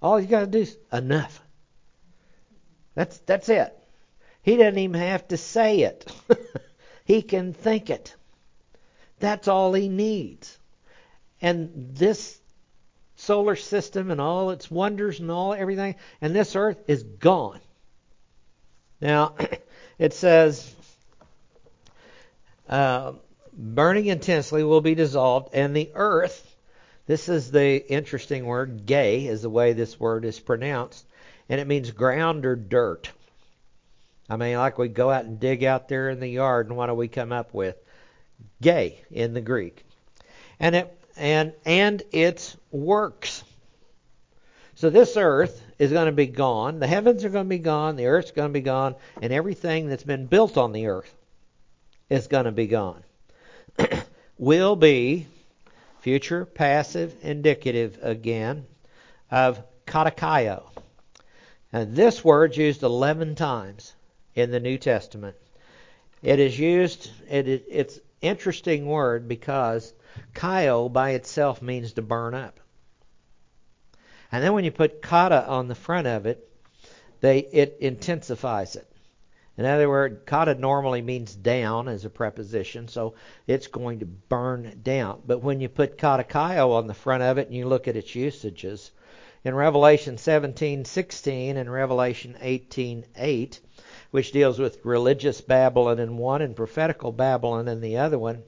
All 0.03 0.21
you 0.21 0.27
got 0.27 0.41
to 0.41 0.47
do 0.47 0.61
is 0.61 0.77
enough. 0.93 1.43
That's 2.95 3.19
that's 3.19 3.49
it. 3.49 3.77
He 4.43 4.57
doesn't 4.57 4.79
even 4.79 5.01
have 5.01 5.29
to 5.29 5.37
say 5.37 5.81
it. 5.81 6.11
he 7.05 7.23
can 7.23 7.53
think 7.53 7.91
it. 7.91 8.15
That's 9.19 9.49
all 9.49 9.73
he 9.75 9.89
needs. 9.89 10.59
And 11.43 11.95
this 11.95 12.41
solar 13.17 13.57
system 13.57 14.11
and 14.11 14.21
all 14.21 14.51
its 14.51 14.71
wonders 14.71 15.21
and 15.21 15.31
all 15.31 15.53
everything 15.53 15.95
and 16.21 16.35
this 16.35 16.57
earth 16.57 16.83
is 16.89 17.03
gone. 17.03 17.61
Now, 19.01 19.35
it 19.99 20.13
says, 20.13 20.75
uh, 22.69 23.13
burning 23.53 24.07
intensely 24.07 24.63
will 24.65 24.81
be 24.81 24.95
dissolved, 24.95 25.55
and 25.55 25.75
the 25.75 25.91
earth, 25.95 26.47
this 27.07 27.29
is 27.29 27.51
the 27.51 27.91
interesting 27.91 28.47
word, 28.47 28.87
gay 28.87 29.27
is 29.27 29.43
the 29.43 29.51
way 29.51 29.73
this 29.73 29.99
word 29.99 30.25
is 30.25 30.39
pronounced, 30.39 31.05
and 31.49 31.61
it 31.61 31.67
means 31.67 31.91
ground 31.91 32.47
or 32.47 32.57
dirt. 32.57 33.11
I 34.29 34.37
mean, 34.37 34.57
like 34.57 34.79
we 34.79 34.89
go 34.89 35.11
out 35.11 35.25
and 35.25 35.41
dig 35.41 35.65
out 35.65 35.89
there 35.89 36.09
in 36.09 36.21
the 36.21 36.29
yard, 36.29 36.69
and 36.69 36.77
what 36.77 36.87
do 36.87 36.95
we 36.95 37.09
come 37.09 37.33
up 37.33 37.53
with? 37.53 37.77
Gay 38.63 39.03
in 39.11 39.35
the 39.35 39.41
Greek, 39.41 39.85
and 40.61 40.77
it 40.77 40.97
and 41.17 41.53
and 41.65 42.03
its 42.13 42.57
works. 42.71 43.43
So 44.77 44.89
this 44.89 45.17
earth 45.17 45.61
is 45.81 45.93
going 45.93 46.07
to 46.07 46.13
be 46.13 46.27
gone. 46.27 46.79
The 46.79 46.87
heavens 46.87 47.25
are 47.25 47.31
going 47.31 47.47
to 47.47 47.49
be 47.49 47.59
gone. 47.59 47.97
The 47.97 48.07
earth's 48.07 48.33
going 48.33 48.51
to 48.51 48.53
be 48.53 48.61
gone, 48.61 48.97
and 49.23 49.33
everything 49.33 49.89
that's 49.89 50.05
been 50.05 50.27
built 50.27 50.59
on 50.59 50.73
the 50.73 50.89
earth 50.89 51.13
is 52.11 52.27
going 52.27 52.45
to 52.45 52.53
be 52.53 52.67
gone. 52.67 53.03
Will 54.39 54.77
be 54.77 55.27
future 56.01 56.45
passive 56.45 57.17
indicative 57.23 57.99
again 58.03 58.67
of 59.31 59.63
katakaio. 59.87 60.65
And 61.73 61.97
this 61.97 62.23
word's 62.23 62.59
used 62.59 62.83
11 62.83 63.35
times 63.37 63.95
in 64.35 64.51
the 64.51 64.61
New 64.61 64.77
Testament. 64.77 65.37
It 66.23 66.41
is 66.41 66.59
used, 66.59 67.11
it, 67.31 67.49
it, 67.49 67.65
it's 67.71 67.99
interesting 68.21 68.85
word 68.85 69.29
because 69.29 69.95
kaio 70.35 70.93
by 70.93 71.13
itself 71.13 71.63
means 71.63 71.95
to 71.95 72.03
burn 72.03 72.35
up. 72.35 72.61
And 74.33 74.45
then 74.45 74.53
when 74.53 74.65
you 74.65 74.71
put 74.71 75.03
kata 75.03 75.45
on 75.47 75.67
the 75.67 75.75
front 75.75 76.07
of 76.07 76.25
it, 76.25 76.49
they 77.21 77.39
it 77.53 77.77
intensifies 77.81 78.77
it. 78.77 78.87
In 79.59 79.65
other 79.65 79.89
words, 79.89 80.21
kata 80.25 80.55
normally 80.55 81.03
means 81.03 81.35
down 81.35 81.89
as 81.89 82.05
a 82.05 82.11
preposition, 82.11 82.87
so 82.87 83.15
it's 83.47 83.67
going 83.67 83.99
to 83.99 84.07
burn 84.07 84.81
down. 84.85 85.23
But 85.27 85.43
when 85.43 85.61
you 85.61 85.69
put 85.69 85.99
katakaio 85.99 86.71
on 86.73 86.87
the 86.87 86.95
front 86.95 87.23
of 87.25 87.39
it 87.39 87.49
and 87.49 87.57
you 87.57 87.67
look 87.67 87.89
at 87.89 87.97
its 87.97 88.15
usages, 88.15 88.93
in 89.45 89.55
Revelation 89.55 90.15
17:16 90.17 91.57
and 91.57 91.73
Revelation 91.73 92.37
18:8, 92.41 93.59
which 94.13 94.33
deals 94.33 94.59
with 94.59 94.85
religious 94.85 95.41
Babylon 95.41 95.99
in 95.99 96.17
one 96.17 96.41
and 96.41 96.55
prophetical 96.55 97.11
Babylon 97.11 97.67
in 97.67 97.81
the 97.81 97.97
other 97.97 98.19
one, 98.19 98.45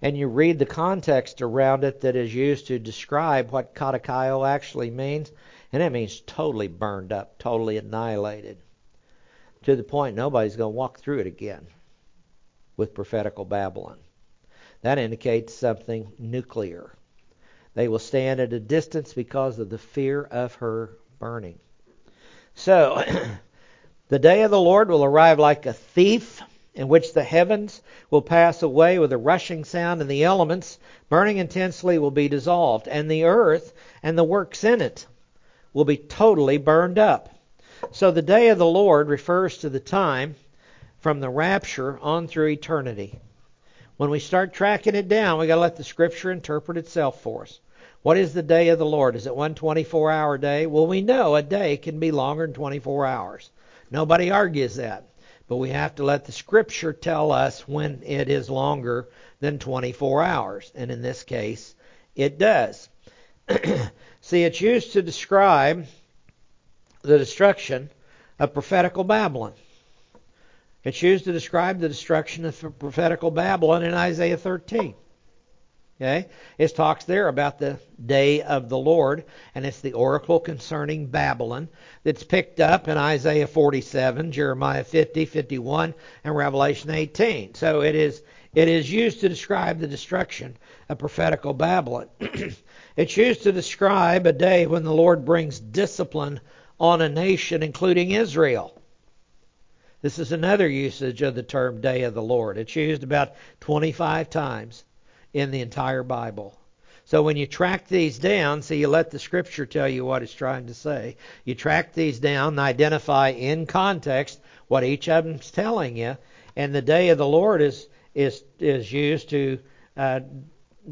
and 0.00 0.16
you 0.16 0.28
read 0.28 0.58
the 0.58 0.66
context 0.66 1.42
around 1.42 1.84
it 1.84 2.02
that 2.02 2.16
is 2.16 2.34
used 2.34 2.68
to 2.68 2.78
describe 2.78 3.50
what 3.50 3.74
katakaio 3.74 4.46
actually 4.46 4.90
means, 4.90 5.32
and 5.72 5.82
it 5.82 5.90
means 5.90 6.20
totally 6.20 6.68
burned 6.68 7.12
up, 7.12 7.38
totally 7.38 7.76
annihilated, 7.76 8.58
to 9.62 9.74
the 9.74 9.82
point 9.82 10.14
nobody's 10.16 10.56
going 10.56 10.72
to 10.72 10.76
walk 10.76 10.98
through 10.98 11.18
it 11.18 11.26
again 11.26 11.66
with 12.76 12.94
prophetical 12.94 13.44
Babylon. 13.44 13.98
That 14.82 14.98
indicates 14.98 15.52
something 15.52 16.12
nuclear. 16.18 16.94
They 17.74 17.88
will 17.88 17.98
stand 17.98 18.40
at 18.40 18.52
a 18.52 18.60
distance 18.60 19.12
because 19.12 19.58
of 19.58 19.68
the 19.68 19.78
fear 19.78 20.22
of 20.22 20.54
her 20.56 20.96
burning. 21.18 21.58
So, 22.54 23.02
the 24.08 24.18
day 24.18 24.42
of 24.42 24.50
the 24.50 24.60
Lord 24.60 24.88
will 24.88 25.04
arrive 25.04 25.38
like 25.38 25.66
a 25.66 25.72
thief 25.72 26.40
in 26.78 26.86
which 26.86 27.12
the 27.12 27.24
heavens 27.24 27.82
will 28.08 28.22
pass 28.22 28.62
away 28.62 29.00
with 29.00 29.12
a 29.12 29.18
rushing 29.18 29.64
sound, 29.64 30.00
and 30.00 30.08
the 30.08 30.22
elements, 30.22 30.78
burning 31.08 31.38
intensely, 31.38 31.98
will 31.98 32.12
be 32.12 32.28
dissolved, 32.28 32.86
and 32.86 33.10
the 33.10 33.24
earth 33.24 33.72
and 34.00 34.16
the 34.16 34.22
works 34.22 34.62
in 34.62 34.80
it 34.80 35.04
will 35.72 35.84
be 35.84 35.96
totally 35.96 36.56
burned 36.56 36.96
up. 36.96 37.30
So 37.90 38.12
the 38.12 38.22
day 38.22 38.50
of 38.50 38.58
the 38.58 38.64
Lord 38.64 39.08
refers 39.08 39.58
to 39.58 39.68
the 39.68 39.80
time 39.80 40.36
from 41.00 41.18
the 41.18 41.28
rapture 41.28 41.98
on 41.98 42.28
through 42.28 42.50
eternity. 42.50 43.18
When 43.96 44.10
we 44.10 44.20
start 44.20 44.52
tracking 44.52 44.94
it 44.94 45.08
down, 45.08 45.40
we 45.40 45.48
got 45.48 45.56
to 45.56 45.60
let 45.60 45.74
the 45.74 45.82
scripture 45.82 46.30
interpret 46.30 46.78
itself 46.78 47.20
for 47.20 47.42
us. 47.42 47.58
What 48.02 48.16
is 48.16 48.34
the 48.34 48.42
day 48.44 48.68
of 48.68 48.78
the 48.78 48.86
Lord? 48.86 49.16
Is 49.16 49.26
it 49.26 49.34
one 49.34 49.56
24 49.56 50.12
hour 50.12 50.38
day? 50.38 50.66
Well, 50.66 50.86
we 50.86 51.02
know 51.02 51.34
a 51.34 51.42
day 51.42 51.76
can 51.76 51.98
be 51.98 52.12
longer 52.12 52.46
than 52.46 52.54
24 52.54 53.04
hours. 53.04 53.50
Nobody 53.90 54.30
argues 54.30 54.76
that. 54.76 55.07
But 55.48 55.56
we 55.56 55.70
have 55.70 55.94
to 55.96 56.04
let 56.04 56.26
the 56.26 56.32
scripture 56.32 56.92
tell 56.92 57.32
us 57.32 57.66
when 57.66 58.02
it 58.04 58.28
is 58.28 58.50
longer 58.50 59.08
than 59.40 59.58
24 59.58 60.22
hours. 60.22 60.70
And 60.74 60.90
in 60.90 61.00
this 61.00 61.22
case, 61.22 61.74
it 62.14 62.38
does. 62.38 62.88
See, 64.20 64.44
it's 64.44 64.60
used 64.60 64.92
to 64.92 65.02
describe 65.02 65.86
the 67.00 67.16
destruction 67.16 67.90
of 68.38 68.52
prophetical 68.52 69.04
Babylon. 69.04 69.54
It's 70.84 71.02
used 71.02 71.24
to 71.24 71.32
describe 71.32 71.80
the 71.80 71.88
destruction 71.88 72.44
of 72.44 72.78
prophetical 72.78 73.30
Babylon 73.30 73.82
in 73.82 73.94
Isaiah 73.94 74.36
13. 74.36 74.94
Okay? 76.00 76.28
It 76.58 76.76
talks 76.76 77.04
there 77.04 77.26
about 77.26 77.58
the 77.58 77.80
day 78.04 78.40
of 78.42 78.68
the 78.68 78.78
Lord, 78.78 79.24
and 79.54 79.66
it's 79.66 79.80
the 79.80 79.94
oracle 79.94 80.38
concerning 80.38 81.06
Babylon 81.06 81.68
that's 82.04 82.22
picked 82.22 82.60
up 82.60 82.86
in 82.86 82.96
Isaiah 82.96 83.48
47, 83.48 84.30
Jeremiah 84.30 84.84
50, 84.84 85.24
51, 85.24 85.94
and 86.22 86.36
Revelation 86.36 86.90
18. 86.90 87.54
So 87.54 87.82
it 87.82 87.96
is 87.96 88.22
it 88.54 88.68
is 88.68 88.90
used 88.90 89.20
to 89.20 89.28
describe 89.28 89.78
the 89.78 89.88
destruction 89.88 90.56
of 90.88 90.98
prophetical 90.98 91.52
Babylon. 91.52 92.08
it's 92.96 93.16
used 93.16 93.42
to 93.42 93.52
describe 93.52 94.26
a 94.26 94.32
day 94.32 94.66
when 94.66 94.84
the 94.84 94.92
Lord 94.92 95.24
brings 95.24 95.58
discipline 95.60 96.40
on 96.80 97.02
a 97.02 97.08
nation, 97.08 97.62
including 97.62 98.12
Israel. 98.12 98.80
This 100.00 100.18
is 100.20 100.30
another 100.30 100.68
usage 100.68 101.22
of 101.22 101.34
the 101.34 101.42
term 101.42 101.80
day 101.80 102.04
of 102.04 102.14
the 102.14 102.22
Lord. 102.22 102.56
It's 102.56 102.76
used 102.76 103.02
about 103.02 103.34
25 103.60 104.30
times 104.30 104.84
in 105.38 105.50
the 105.50 105.60
entire 105.60 106.02
Bible. 106.02 106.58
So 107.08 107.22
when 107.22 107.38
you 107.38 107.46
track 107.46 107.88
these 107.88 108.18
down, 108.18 108.60
so 108.60 108.74
you 108.74 108.86
let 108.88 109.10
the 109.10 109.18
scripture 109.18 109.64
tell 109.64 109.88
you 109.88 110.04
what 110.04 110.22
it's 110.22 110.34
trying 110.34 110.66
to 110.66 110.74
say. 110.74 111.16
You 111.44 111.54
track 111.54 111.94
these 111.94 112.18
down 112.18 112.48
and 112.48 112.60
identify 112.60 113.30
in 113.30 113.64
context 113.64 114.38
what 114.66 114.84
each 114.84 115.08
of 115.08 115.24
them's 115.24 115.50
telling 115.50 115.96
you. 115.96 116.18
And 116.54 116.74
the 116.74 116.82
day 116.82 117.08
of 117.08 117.16
the 117.16 117.26
Lord 117.26 117.62
is 117.62 117.88
is 118.14 118.44
is 118.58 118.92
used 118.92 119.30
to 119.30 119.58
uh, 119.96 120.20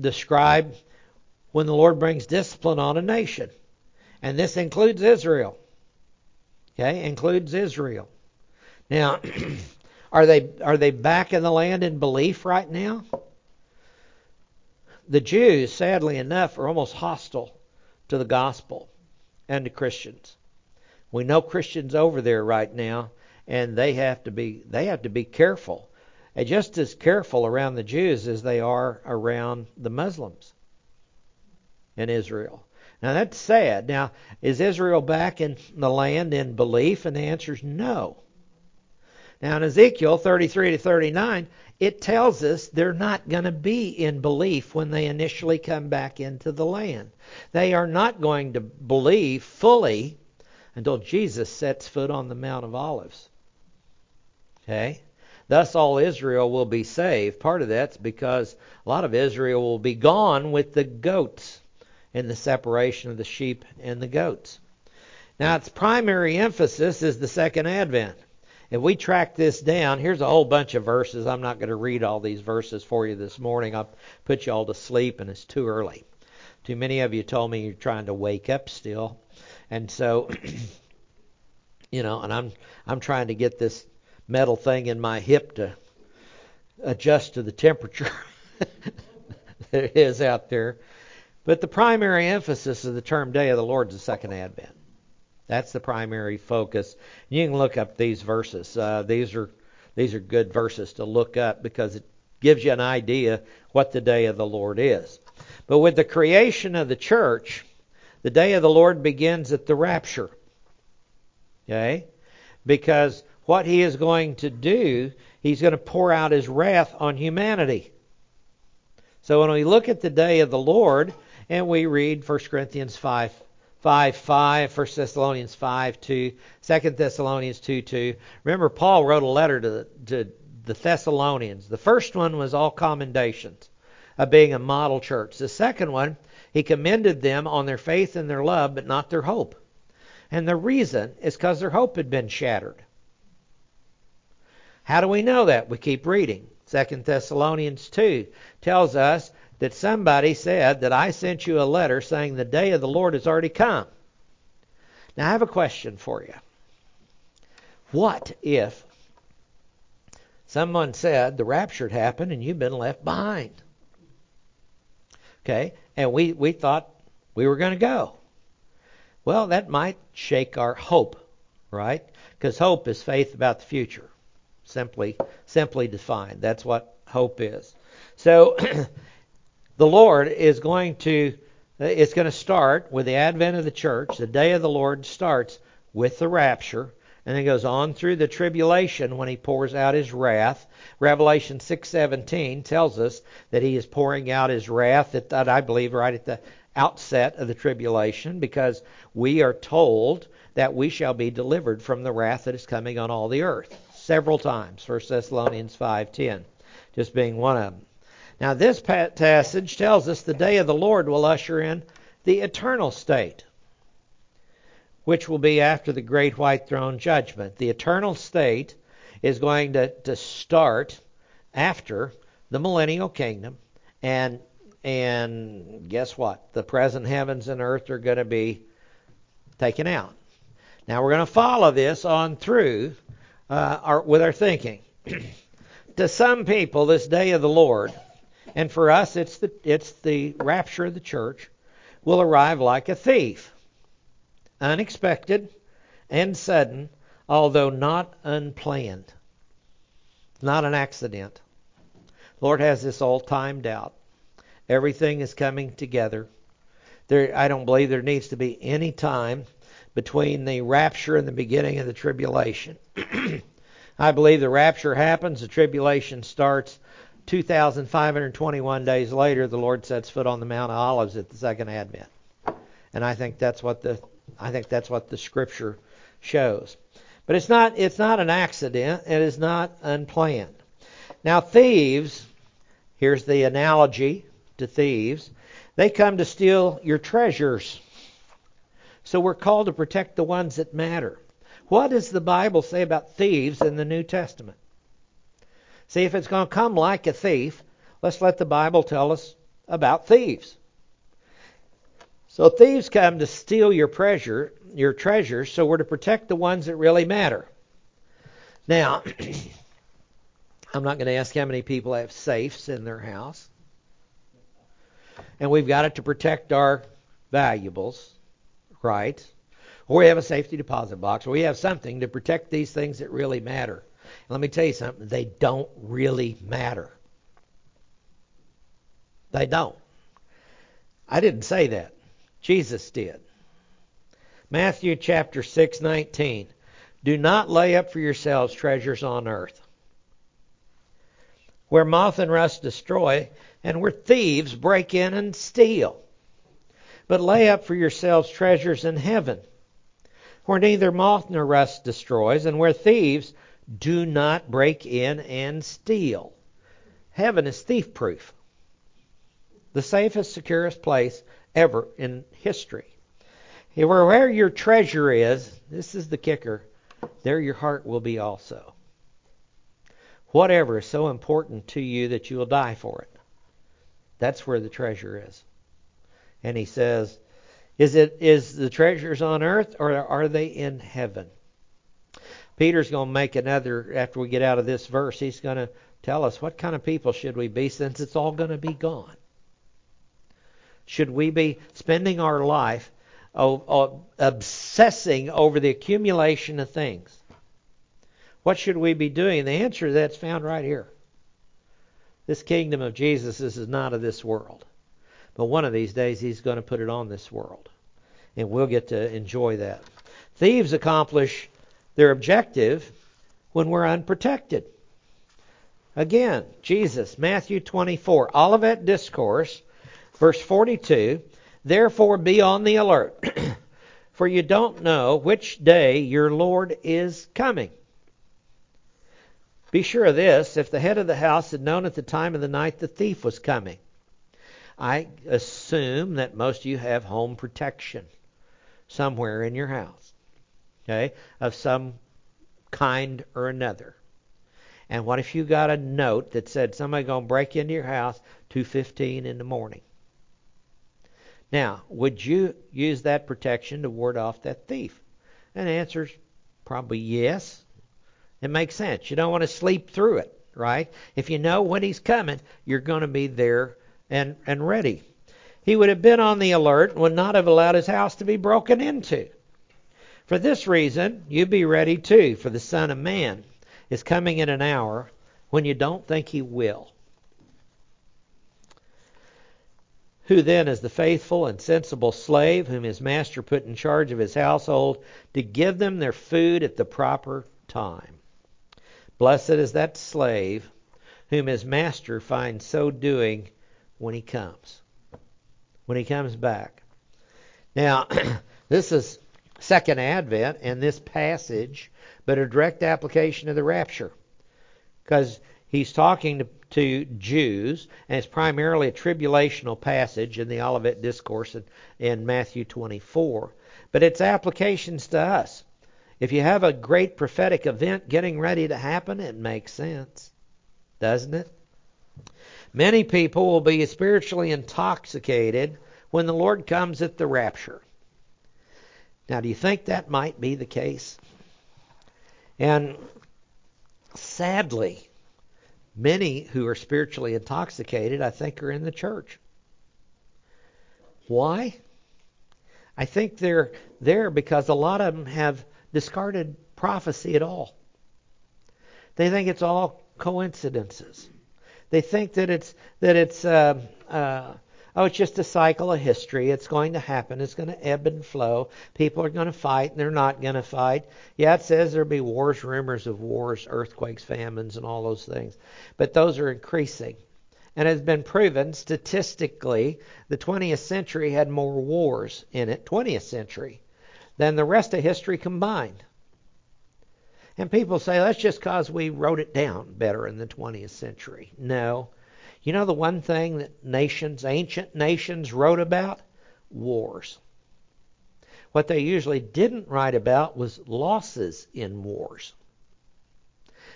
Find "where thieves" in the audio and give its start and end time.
343.80-344.54, 352.58-353.32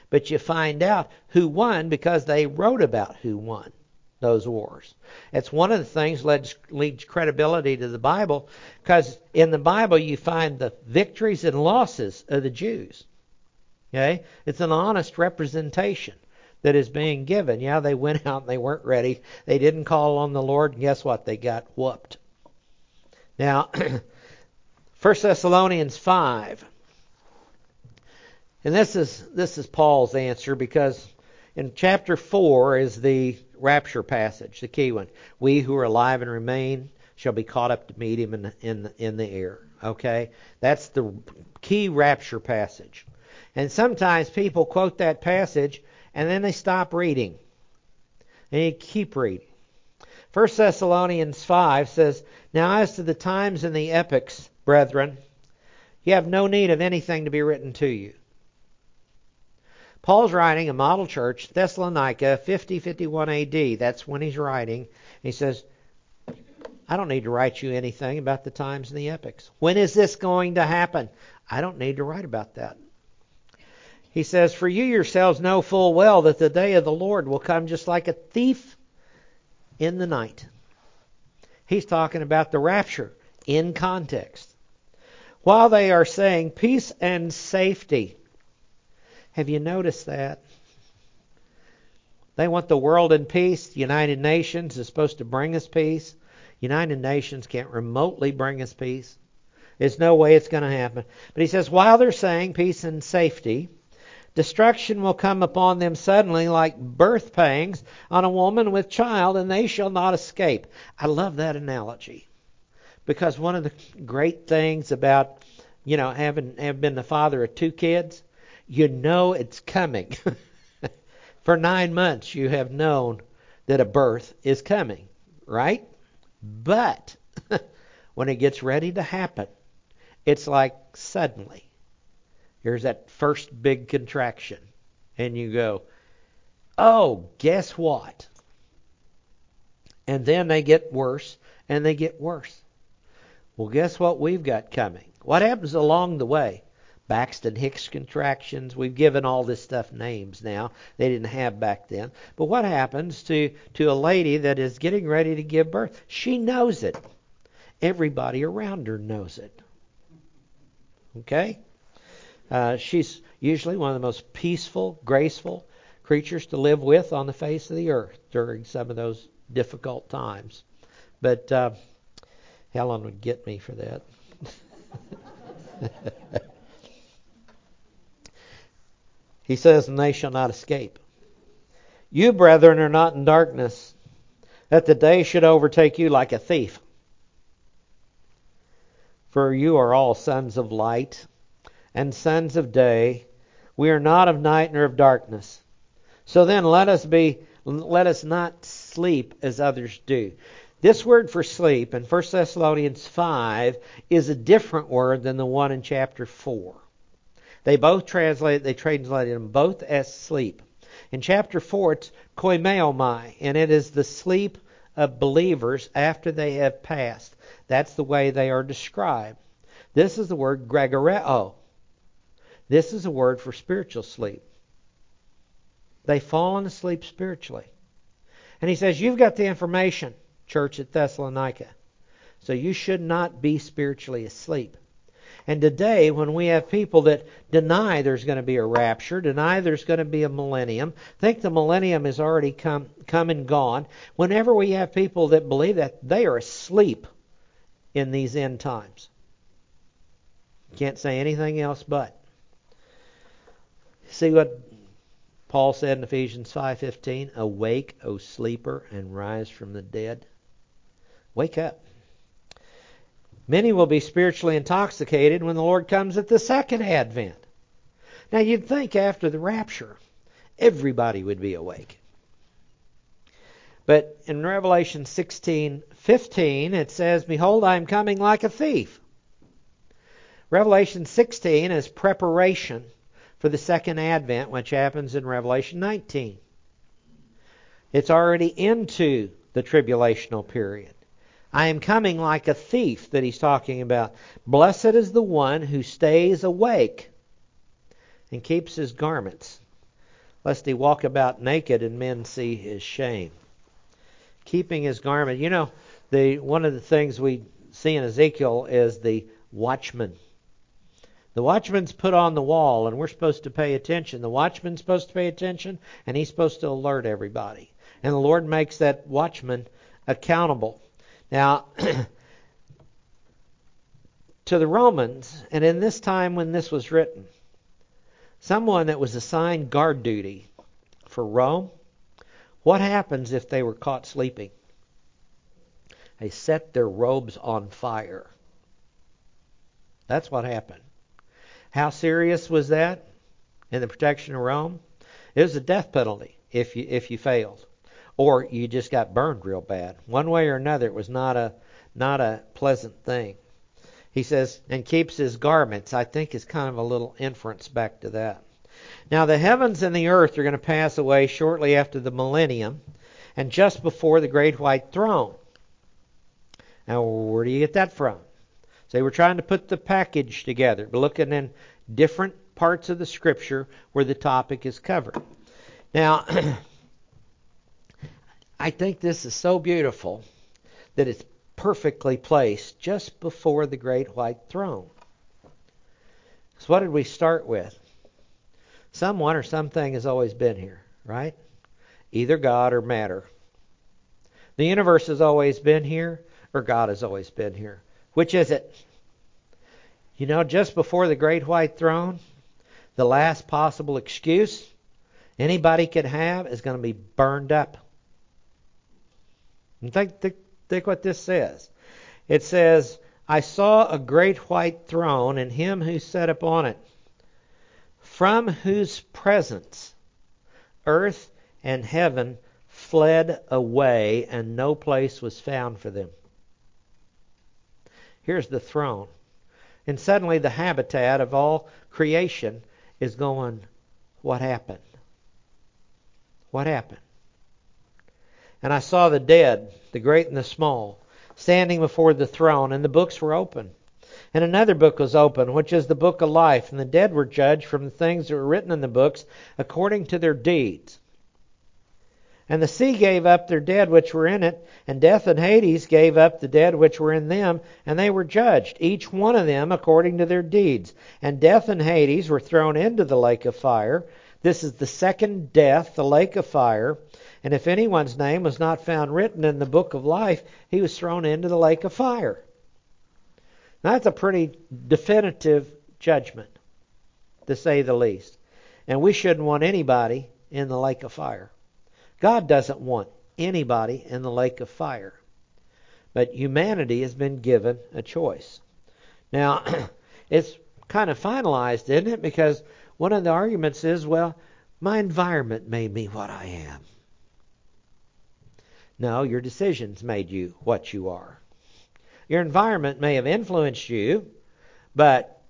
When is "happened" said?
340.45-340.83, 434.41-434.79, 436.67-437.01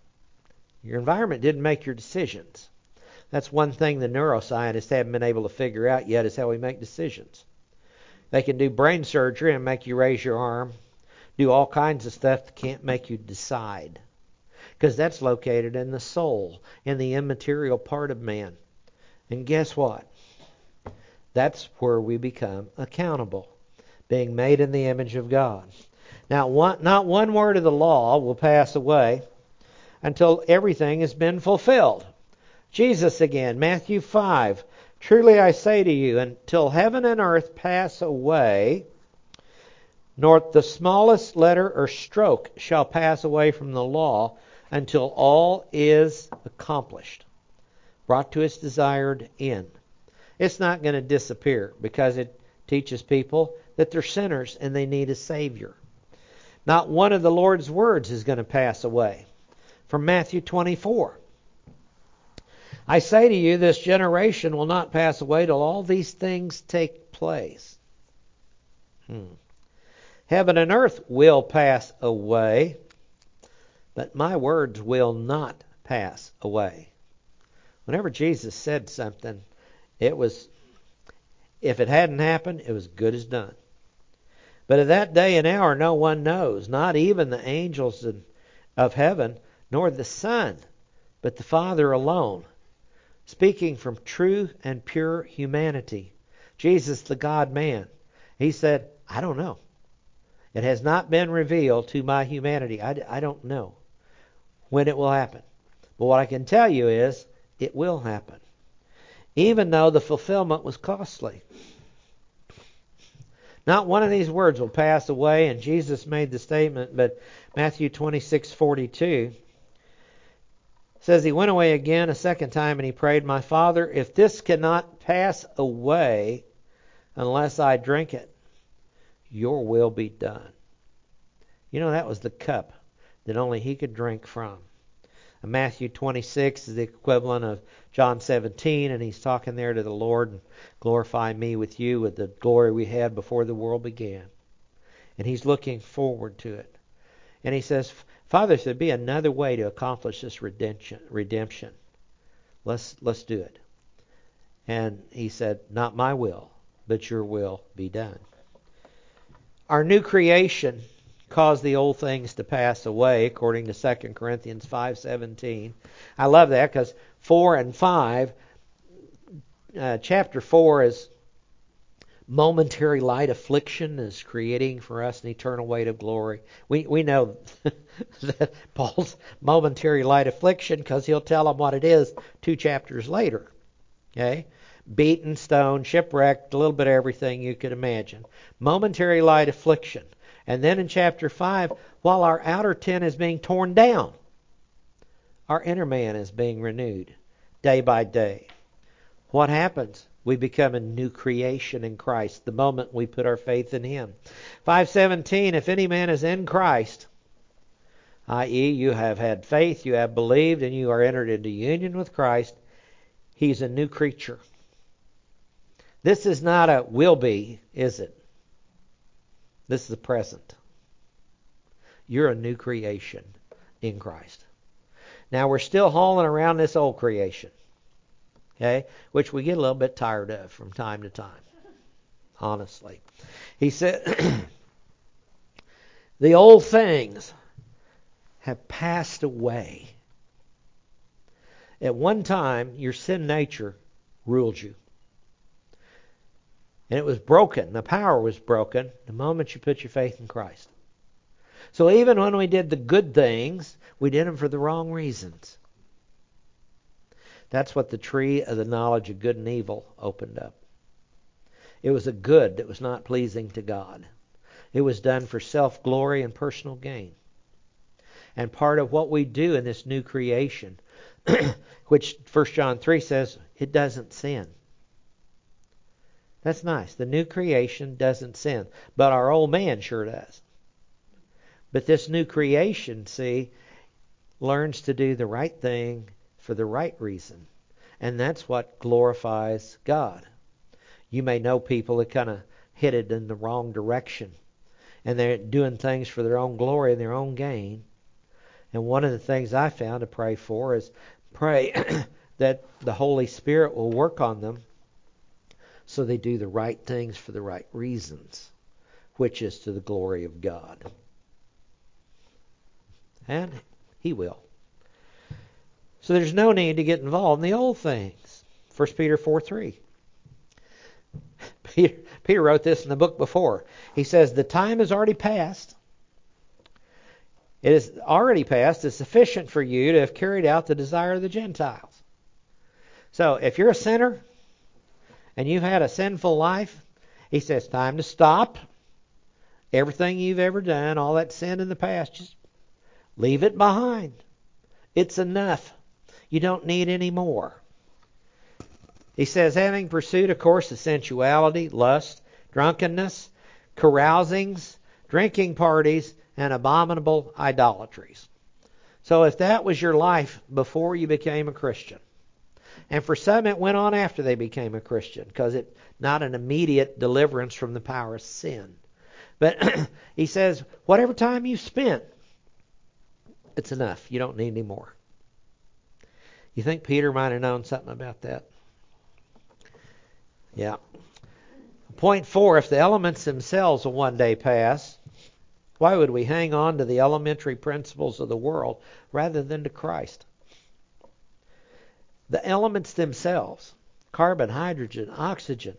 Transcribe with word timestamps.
your 0.83 0.99
environment 0.99 1.43
didn't 1.43 1.63
make 1.63 1.85
your 1.85 1.95
decisions. 1.95 2.70
That's 3.31 3.53
one 3.53 3.73
thing 3.73 3.99
the 3.99 4.09
neuroscientists 4.09 4.91
haven't 4.91 5.13
been 5.13 5.23
able 5.23 5.45
to 5.45 5.49
figure 5.49 5.87
out 5.87 6.09
yet 6.09 6.27
is 6.27 6.37
how 6.37 6.49
we 6.49 6.59
make 6.59 6.81
decisions. 6.81 7.45
They 8.31 8.43
can 8.43 8.59
do 8.59 8.71
brain 8.71 9.05
surgery 9.05 9.55
and 9.55 9.65
make 9.65 9.87
you 9.87 9.97
raise 9.97 10.25
your 10.25 10.39
arm, 10.39 10.73
do 11.39 11.51
all 11.51 11.67
kinds 11.67 12.07
of 12.07 12.13
stuff 12.13 12.45
that 12.45 12.57
can't 12.57 12.85
make 12.85 13.11
you 13.11 13.17
decide. 13.17 14.01
Because 14.75 14.97
that's 14.97 15.23
located 15.23 15.77
in 15.77 15.91
the 15.91 16.01
soul, 16.01 16.63
in 16.85 16.99
the 16.99 17.15
immaterial 17.15 17.79
part 17.79 18.11
of 18.11 18.21
man. 18.21 18.57
And 19.31 19.47
guess 19.47 19.77
what? 19.77 20.07
That's 21.33 21.69
where 21.79 22.01
we 22.01 22.17
become 22.17 22.69
accountable, 22.77 23.49
being 24.09 24.35
made 24.35 24.61
in 24.61 24.73
the 24.73 24.87
image 24.87 25.15
of 25.15 25.29
God. 25.29 25.71
Now, 26.29 26.49
one, 26.49 26.83
not 26.83 27.07
one 27.07 27.33
word 27.33 27.57
of 27.57 27.63
the 27.63 27.71
law 27.71 28.19
will 28.19 28.35
pass 28.35 28.75
away 28.75 29.23
until 30.03 30.43
everything 30.49 31.01
has 31.01 31.15
been 31.15 31.41
fulfilled. 31.41 32.05
Jesus 32.71 33.21
again, 33.21 33.59
Matthew 33.59 34.01
5. 34.01 34.65
Truly 35.01 35.41
I 35.41 35.53
say 35.53 35.83
to 35.83 35.93
you, 35.93 36.19
until 36.19 36.69
heaven 36.69 37.05
and 37.05 37.21
earth 37.21 37.55
pass 37.55 38.03
away, 38.03 38.87
nor 40.17 40.41
the 40.53 40.63
smallest 40.63 41.35
letter 41.37 41.69
or 41.69 41.89
stroke 41.89 42.51
shall 42.57 42.85
pass 42.85 43.25
away 43.25 43.51
from 43.51 43.73
the 43.73 43.83
law 43.83 44.37
until 44.71 45.13
all 45.17 45.67
is 45.73 46.29
accomplished, 46.45 47.25
brought 48.07 48.33
to 48.33 48.43
its 48.43 48.59
desired 48.59 49.31
end. 49.39 49.71
It's 50.39 50.61
not 50.61 50.83
going 50.83 50.95
to 50.95 51.01
disappear 51.01 51.75
because 51.81 52.19
it 52.19 52.41
teaches 52.67 53.03
people 53.03 53.55
that 53.77 53.91
they're 53.91 54.03
sinners 54.03 54.57
and 54.61 54.77
they 54.77 54.87
need 54.87 55.11
a 55.11 55.15
Savior. 55.15 55.75
Not 56.67 56.89
one 56.89 57.13
of 57.13 57.23
the 57.23 57.31
Lord's 57.31 57.71
words 57.71 58.11
is 58.11 58.25
going 58.25 58.39
to 58.39 58.45
pass 58.45 58.85
away. 58.85 59.27
From 59.89 60.05
Matthew 60.05 60.41
24. 60.41 61.20
I 62.91 62.99
say 62.99 63.29
to 63.29 63.35
you, 63.37 63.57
this 63.57 63.79
generation 63.79 64.57
will 64.57 64.67
not 64.67 64.91
pass 64.91 65.21
away 65.21 65.47
till 65.47 65.63
all 65.63 65.85
these 65.85 66.11
things 66.11 66.61
take 66.61 67.13
place. 67.13 67.79
Hmm. 69.07 69.27
Heaven 70.27 70.59
and 70.59 70.73
earth 70.73 71.01
will 71.07 71.45
pass 71.45 71.93
away, 72.01 72.79
but 73.95 74.17
my 74.17 74.39
words 74.39 74.83
will 74.83 75.13
not 75.13 75.63
pass 75.85 76.33
away. 76.43 76.89
Whenever 77.85 78.11
Jesus 78.11 78.57
said 78.57 78.91
something, 78.91 79.41
it 80.01 80.17
was, 80.17 80.49
if 81.61 81.79
it 81.79 81.87
hadn't 81.89 82.19
happened, 82.19 82.61
it 82.67 82.73
was 82.73 82.89
good 82.89 83.15
as 83.15 83.25
done. 83.25 83.55
But 84.67 84.81
at 84.81 84.89
that 84.89 85.15
day 85.15 85.37
and 85.37 85.47
hour 85.47 85.77
no 85.77 85.95
one 85.95 86.25
knows, 86.25 86.69
not 86.69 86.97
even 86.97 87.31
the 87.31 87.49
angels 87.49 88.05
of 88.77 88.95
heaven, 88.95 89.39
nor 89.71 89.93
the 89.93 90.03
Son, 90.03 90.59
but 91.23 91.37
the 91.37 91.45
Father 91.45 91.93
alone. 91.93 92.45
Speaking 93.31 93.77
from 93.77 93.97
true 94.05 94.51
and 94.65 94.85
pure 94.85 95.23
humanity. 95.23 96.13
Jesus, 96.59 97.03
the 97.03 97.15
God 97.15 97.53
man, 97.53 97.87
he 98.41 98.51
said, 98.51 98.89
I 99.09 99.21
don't 99.21 99.39
know. 99.39 99.59
It 100.53 100.65
has 100.65 100.83
not 100.83 101.11
been 101.11 101.31
revealed 101.31 101.87
to 101.89 102.03
my 102.03 102.25
humanity. 102.25 102.83
I, 102.83 103.01
I 103.09 103.21
don't 103.21 103.45
know 103.45 103.77
when 104.69 104.89
it 104.89 104.97
will 104.97 105.13
happen. 105.13 105.43
But 105.97 106.07
what 106.07 106.19
I 106.19 106.27
can 106.27 106.45
tell 106.45 106.69
you 106.69 106.89
is 106.89 107.25
it 107.61 107.73
will 107.73 108.01
happen. 108.01 108.41
Even 109.37 109.71
though 109.71 109.91
the 109.91 110.01
fulfillment 110.01 110.65
was 110.65 110.77
costly. 110.77 111.41
Not 113.65 113.87
one 113.87 114.03
of 114.03 114.11
these 114.11 114.29
words 114.29 114.59
will 114.59 114.69
pass 114.69 115.09
away, 115.09 115.47
and 115.47 115.61
Jesus 115.61 116.05
made 116.05 116.33
the 116.33 116.41
statement, 116.41 116.97
but 116.97 117.23
Matthew 117.55 117.91
26:42 117.91 119.35
says 121.01 121.25
he 121.25 121.33
went 121.33 121.51
away 121.51 121.73
again 121.73 122.11
a 122.11 122.15
second 122.15 122.51
time 122.51 122.79
and 122.79 122.87
he 122.87 122.93
prayed, 122.93 123.25
"My 123.25 123.41
Father, 123.41 123.91
if 123.91 124.15
this 124.15 124.41
cannot 124.41 125.01
pass 125.01 125.45
away 125.57 126.45
unless 127.17 127.59
I 127.59 127.77
drink 127.77 128.15
it, 128.15 128.35
your 129.31 129.65
will 129.67 129.91
be 129.91 130.09
done." 130.09 130.53
You 131.71 131.81
know 131.81 131.91
that 131.91 132.07
was 132.07 132.21
the 132.21 132.31
cup 132.31 132.73
that 133.25 133.37
only 133.37 133.61
he 133.61 133.77
could 133.77 133.95
drink 133.95 134.27
from. 134.27 134.59
And 135.43 135.53
Matthew 135.53 135.89
26 135.89 136.69
is 136.69 136.75
the 136.75 136.83
equivalent 136.83 137.45
of 137.45 137.63
John 137.93 138.21
17, 138.21 138.91
and 138.91 139.03
he's 139.03 139.21
talking 139.21 139.57
there 139.57 139.73
to 139.73 139.83
the 139.83 139.93
Lord, 139.93 140.41
glorify 140.81 141.33
me 141.33 141.57
with 141.57 141.81
you 141.81 142.01
with 142.01 142.17
the 142.17 142.27
glory 142.27 142.73
we 142.73 142.85
had 142.85 143.15
before 143.15 143.45
the 143.47 143.55
world 143.55 143.83
began. 143.83 144.27
And 145.17 145.27
he's 145.27 145.47
looking 145.47 145.81
forward 145.81 146.37
to 146.39 146.55
it. 146.55 146.77
And 147.43 147.55
he 147.55 147.63
says, 147.63 147.93
Father, 148.31 148.55
if 148.55 148.63
there 148.63 148.75
be 148.75 148.91
another 148.91 149.33
way 149.33 149.57
to 149.57 149.67
accomplish 149.67 150.21
this 150.21 150.41
redemption, 150.41 151.01
redemption, 151.11 151.73
let's 152.65 152.95
let's 153.01 153.25
do 153.25 153.41
it. 153.41 153.59
And 154.69 155.03
he 155.11 155.29
said, 155.29 155.59
Not 155.69 155.97
my 155.97 156.15
will, 156.15 156.49
but 156.87 157.11
your 157.11 157.25
will 157.25 157.65
be 157.75 157.89
done. 157.89 158.21
Our 159.69 159.83
new 159.83 160.01
creation 160.01 160.81
caused 161.29 161.65
the 161.65 161.75
old 161.75 161.97
things 161.97 162.35
to 162.35 162.45
pass 162.45 162.87
away 162.87 163.27
according 163.27 163.67
to 163.67 163.75
2 163.75 164.15
Corinthians 164.15 164.65
5:17. 164.65 165.73
I 166.17 166.27
love 166.27 166.51
that 166.51 166.73
cuz 166.73 166.95
4 167.19 167.57
and 167.57 167.75
5 167.75 168.33
uh, 169.77 169.99
chapter 169.99 170.41
4 170.41 170.85
is 170.85 171.09
momentary 172.33 173.01
light 173.01 173.29
affliction 173.29 173.99
is 173.99 174.23
creating 174.23 174.79
for 174.79 175.03
us 175.03 175.21
an 175.21 175.29
eternal 175.29 175.67
weight 175.67 175.89
of 175.89 175.99
glory. 175.99 176.41
We 176.69 176.87
we 176.87 177.03
know 177.03 177.39
that 178.23 178.53
Paul's 178.73 179.17
momentary 179.41 180.05
light 180.05 180.29
affliction 180.29 180.79
because 180.79 181.05
he'll 181.05 181.21
tell 181.21 181.47
them 181.47 181.57
what 181.57 181.75
it 181.75 181.83
is 181.83 182.15
two 182.41 182.55
chapters 182.55 183.09
later. 183.09 183.51
Okay? 184.17 184.47
Beaten, 184.93 185.35
stoned, 185.35 185.89
shipwrecked, 185.89 186.55
a 186.55 186.57
little 186.57 186.73
bit 186.73 186.87
of 186.87 186.93
everything 186.93 187.43
you 187.43 187.57
could 187.57 187.73
imagine. 187.73 188.25
Momentary 188.61 189.23
light 189.23 189.49
affliction. 189.49 190.05
And 190.47 190.63
then 190.63 190.79
in 190.79 190.87
chapter 190.87 191.29
5, 191.29 191.73
while 192.03 192.23
our 192.23 192.41
outer 192.45 192.75
tent 192.75 193.03
is 193.03 193.17
being 193.17 193.41
torn 193.41 193.75
down, 193.75 194.13
our 195.49 195.63
inner 195.63 195.87
man 195.87 196.15
is 196.15 196.31
being 196.31 196.61
renewed 196.61 197.13
day 197.61 197.81
by 197.81 198.05
day. 198.05 198.47
What 199.31 199.51
happens? 199.51 200.07
We 200.25 200.37
become 200.37 200.75
a 200.75 200.81
new 200.81 201.09
creation 201.09 201.83
in 201.83 201.97
Christ 201.97 202.45
the 202.45 202.53
moment 202.53 202.93
we 202.93 203.07
put 203.07 203.27
our 203.27 203.39
faith 203.39 203.73
in 203.73 203.85
him. 203.85 204.15
517 204.65 205.55
If 205.55 205.69
any 205.69 205.87
man 205.87 206.11
is 206.11 206.25
in 206.25 206.47
Christ, 206.47 207.07
i.e., 208.29 208.71
you 208.71 208.93
have 208.93 209.19
had 209.19 209.47
faith, 209.47 209.87
you 209.87 209.95
have 209.95 210.15
believed, 210.15 210.63
and 210.63 210.75
you 210.75 210.91
are 210.91 211.03
entered 211.03 211.31
into 211.31 211.49
union 211.49 211.97
with 211.97 212.13
Christ, 212.13 212.55
he's 213.35 213.63
a 213.63 213.69
new 213.69 213.89
creature. 213.89 214.39
This 216.03 216.27
is 216.27 216.43
not 216.43 216.69
a 216.71 216.85
will 216.87 217.17
be, 217.17 217.61
is 217.75 218.01
it? 218.01 218.17
This 219.69 219.83
is 219.83 219.89
the 219.89 219.97
present. 219.97 220.55
You're 222.07 222.29
a 222.29 222.35
new 222.35 222.57
creation 222.57 223.25
in 223.81 223.99
Christ. 223.99 224.45
Now 225.31 225.49
we're 225.49 225.59
still 225.59 225.91
hauling 225.91 226.27
around 226.27 226.57
this 226.57 226.77
old 226.77 226.97
creation. 226.97 227.51
Okay? 228.61 228.87
Which 229.13 229.33
we 229.33 229.43
get 229.43 229.57
a 229.57 229.61
little 229.61 229.75
bit 229.75 229.97
tired 229.97 230.31
of 230.31 230.53
from 230.53 230.73
time 230.73 231.03
to 231.03 231.11
time. 231.11 231.31
Honestly. 232.39 233.01
He 233.59 233.71
said 233.71 234.05
the 236.21 236.35
old 236.35 236.65
things 236.65 237.33
have 238.41 238.69
passed 238.69 239.23
away. 239.23 239.89
At 241.81 241.95
one 241.95 242.23
time, 242.23 242.75
your 242.77 242.93
sin 242.93 243.27
nature 243.27 243.77
ruled 244.27 244.61
you. 244.61 244.75
And 246.91 246.99
it 246.99 247.05
was 247.05 247.19
broken. 247.19 247.73
The 247.73 247.83
power 247.83 248.21
was 248.21 248.39
broken 248.39 248.91
the 249.07 249.13
moment 249.13 249.55
you 249.55 249.61
put 249.61 249.83
your 249.83 249.91
faith 249.91 250.21
in 250.21 250.29
Christ. 250.29 250.69
So 251.73 251.89
even 251.89 252.19
when 252.19 252.37
we 252.37 252.47
did 252.47 252.69
the 252.69 252.77
good 252.77 253.15
things, 253.15 253.77
we 253.99 254.11
did 254.11 254.27
them 254.27 254.37
for 254.37 254.49
the 254.49 254.59
wrong 254.59 254.91
reasons. 254.91 255.57
That's 257.51 257.75
what 257.75 257.91
the 257.91 257.99
tree 257.99 258.43
of 258.43 258.57
the 258.57 258.65
knowledge 258.65 259.11
of 259.11 259.19
good 259.19 259.37
and 259.37 259.49
evil 259.49 259.93
opened 259.99 260.39
up. 260.39 260.55
It 261.83 261.91
was 261.91 262.07
a 262.07 262.13
good 262.13 262.57
that 262.59 262.69
was 262.69 262.81
not 262.81 263.05
pleasing 263.05 263.51
to 263.51 263.63
God. 263.63 264.07
It 264.73 264.83
was 264.83 265.01
done 265.01 265.27
for 265.27 265.41
self 265.41 265.83
glory 265.83 266.23
and 266.23 266.35
personal 266.35 266.77
gain. 266.77 267.15
And 268.37 268.53
part 268.53 268.79
of 268.79 268.93
what 268.93 269.11
we 269.11 269.25
do 269.25 269.57
in 269.57 269.65
this 269.65 269.85
new 269.85 270.03
creation, 270.03 270.79
which 271.87 272.17
1 272.33 272.45
John 272.47 272.79
3 272.79 273.01
says, 273.01 273.39
it 273.57 273.73
doesn't 273.73 274.13
sin. 274.13 274.47
That's 276.43 276.63
nice. 276.63 276.95
The 276.95 277.07
new 277.07 277.25
creation 277.25 277.97
doesn't 277.97 278.37
sin, 278.37 278.67
but 278.97 279.13
our 279.13 279.31
old 279.31 279.51
man 279.51 279.81
sure 279.81 280.05
does. 280.05 280.41
But 281.73 281.87
this 281.87 282.09
new 282.09 282.25
creation, 282.25 283.07
see, 283.07 283.51
learns 284.39 284.83
to 284.83 284.95
do 284.95 285.17
the 285.17 285.27
right 285.27 285.55
thing 285.61 286.09
for 286.51 286.57
the 286.57 286.67
right 286.67 286.97
reason. 286.99 287.47
And 288.01 288.19
that's 288.19 288.49
what 288.49 288.81
glorifies 288.81 289.79
God. 289.85 290.27
You 291.09 291.23
may 291.23 291.39
know 291.39 291.61
people 291.61 291.99
that 291.99 292.11
kind 292.11 292.29
of 292.29 292.41
headed 292.73 293.13
in 293.13 293.29
the 293.29 293.37
wrong 293.37 293.71
direction. 293.71 294.33
And 295.05 295.17
they're 295.17 295.39
doing 295.39 295.77
things 295.77 296.09
for 296.09 296.25
their 296.25 296.39
own 296.39 296.57
glory 296.57 296.91
and 296.91 297.01
their 297.01 297.13
own 297.13 297.37
gain. 297.37 297.85
And 298.73 298.85
one 298.85 299.05
of 299.05 299.13
the 299.13 299.19
things 299.21 299.55
I 299.55 299.69
found 299.69 300.01
to 300.01 300.09
pray 300.09 300.35
for 300.35 300.75
is 300.75 300.91
pray 301.33 301.73
that 302.39 302.65
the 302.81 302.95
Holy 302.95 303.29
Spirit 303.29 303.77
will 303.77 303.93
work 303.93 304.21
on 304.21 304.41
them 304.41 304.65
so 305.87 306.05
they 306.05 306.17
do 306.17 306.37
the 306.37 306.49
right 306.49 306.85
things 306.85 307.17
for 307.17 307.31
the 307.31 307.43
right 307.43 307.67
reasons, 307.73 308.51
which 309.19 309.41
is 309.41 309.61
to 309.61 309.71
the 309.71 309.79
glory 309.79 310.25
of 310.25 310.41
God. 310.41 310.91
And 313.29 313.53
He 314.01 314.13
will. 314.13 314.43
So 316.03 316.15
there's 316.15 316.35
no 316.35 316.53
need 316.53 316.77
to 316.77 316.85
get 316.85 317.01
involved 317.01 317.43
in 317.43 317.51
the 317.51 317.57
old 317.57 317.79
things. 317.79 318.45
1 318.77 318.89
Peter 318.97 319.17
4 319.17 319.41
3. 319.41 319.79
Peter, 321.63 321.97
Peter 322.25 322.43
wrote 322.43 322.63
this 322.63 322.83
in 322.83 322.89
the 322.89 322.97
book 322.97 323.19
before. 323.19 323.65
He 323.95 324.05
says, 324.05 324.33
The 324.33 324.45
time 324.45 324.79
has 324.79 324.93
already 324.93 325.15
passed. 325.15 325.75
It 327.63 327.73
is 327.73 327.93
already 327.99 328.45
passed. 328.45 328.85
It's 328.85 328.97
sufficient 328.97 329.51
for 329.51 329.61
you 329.61 329.93
to 329.93 330.01
have 330.01 330.15
carried 330.15 330.47
out 330.47 330.67
the 330.67 330.75
desire 330.75 331.13
of 331.13 331.23
the 331.23 331.29
Gentiles. 331.29 332.03
So 333.13 333.35
if 333.35 333.59
you're 333.59 333.71
a 333.71 333.75
sinner 333.75 334.21
and 335.37 335.47
you've 335.49 335.63
had 335.63 335.83
a 335.83 335.89
sinful 335.89 336.37
life, 336.37 336.85
he 337.31 337.41
says, 337.41 337.69
time 337.69 337.99
to 337.99 338.03
stop. 338.03 338.59
Everything 339.73 340.19
you've 340.19 340.39
ever 340.39 340.61
done, 340.61 340.99
all 340.99 341.15
that 341.15 341.33
sin 341.33 341.61
in 341.61 341.69
the 341.69 341.77
past, 341.77 342.15
just 342.15 342.35
leave 343.17 343.43
it 343.43 343.57
behind. 343.57 344.15
It's 344.95 345.19
enough. 345.19 345.73
You 346.31 346.41
don't 346.41 346.67
need 346.67 346.89
any 346.89 347.11
more. 347.11 347.61
He 349.17 349.25
says, 349.25 349.55
having 349.55 349.89
pursued, 349.89 350.31
of 350.31 350.39
course, 350.39 350.73
of 350.73 350.79
sensuality, 350.79 351.69
lust, 351.69 352.23
drunkenness, 352.53 353.29
carousings, 353.77 354.79
drinking 355.09 355.57
parties, 355.57 356.15
and 356.37 356.53
abominable 356.53 357.35
idolatries. 357.39 358.29
So 359.03 359.25
if 359.25 359.39
that 359.39 359.65
was 359.65 359.81
your 359.81 359.95
life 359.95 360.41
before 360.53 360.95
you 360.95 361.07
became 361.07 361.49
a 361.49 361.53
Christian, 361.53 361.99
and 362.89 363.05
for 363.05 363.17
some 363.17 363.47
it 363.47 363.59
went 363.59 363.77
on 363.77 363.93
after 363.93 364.23
they 364.23 364.37
became 364.37 364.75
a 364.75 364.81
Christian, 364.81 365.25
because 365.27 365.55
it's 365.55 365.75
not 365.99 366.23
an 366.23 366.35
immediate 366.35 366.99
deliverance 366.99 367.55
from 367.55 367.75
the 367.75 367.81
power 367.81 368.15
of 368.15 368.23
sin. 368.23 368.77
But 369.39 369.89
he 370.17 370.27
says, 370.27 370.63
whatever 370.87 371.13
time 371.13 371.45
you 371.45 371.57
spent, 371.57 372.05
it's 373.57 373.73
enough. 373.73 374.07
You 374.11 374.19
don't 374.19 374.37
need 374.37 374.49
any 374.49 374.63
more. 374.63 374.95
You 376.55 376.63
think 376.63 376.83
Peter 376.83 377.13
might 377.13 377.33
have 377.33 377.41
known 377.41 377.65
something 377.65 377.93
about 377.93 378.23
that? 378.23 378.45
Yeah. 380.55 380.77
Point 381.97 382.27
four 382.27 382.59
if 382.59 382.69
the 382.69 382.79
elements 382.79 383.25
themselves 383.25 383.85
will 383.85 383.93
one 383.93 384.17
day 384.17 384.35
pass, 384.35 384.99
why 385.79 385.97
would 385.97 386.11
we 386.11 386.25
hang 386.25 386.53
on 386.53 386.79
to 386.79 386.85
the 386.85 387.01
elementary 387.01 387.57
principles 387.57 388.21
of 388.21 388.29
the 388.29 388.37
world 388.37 388.83
rather 389.13 389.43
than 389.43 389.65
to 389.65 389.71
Christ? 389.71 390.27
The 392.29 392.45
elements 392.47 392.93
themselves 392.93 393.75
carbon, 394.13 394.51
hydrogen, 394.51 395.11
oxygen, 395.17 395.77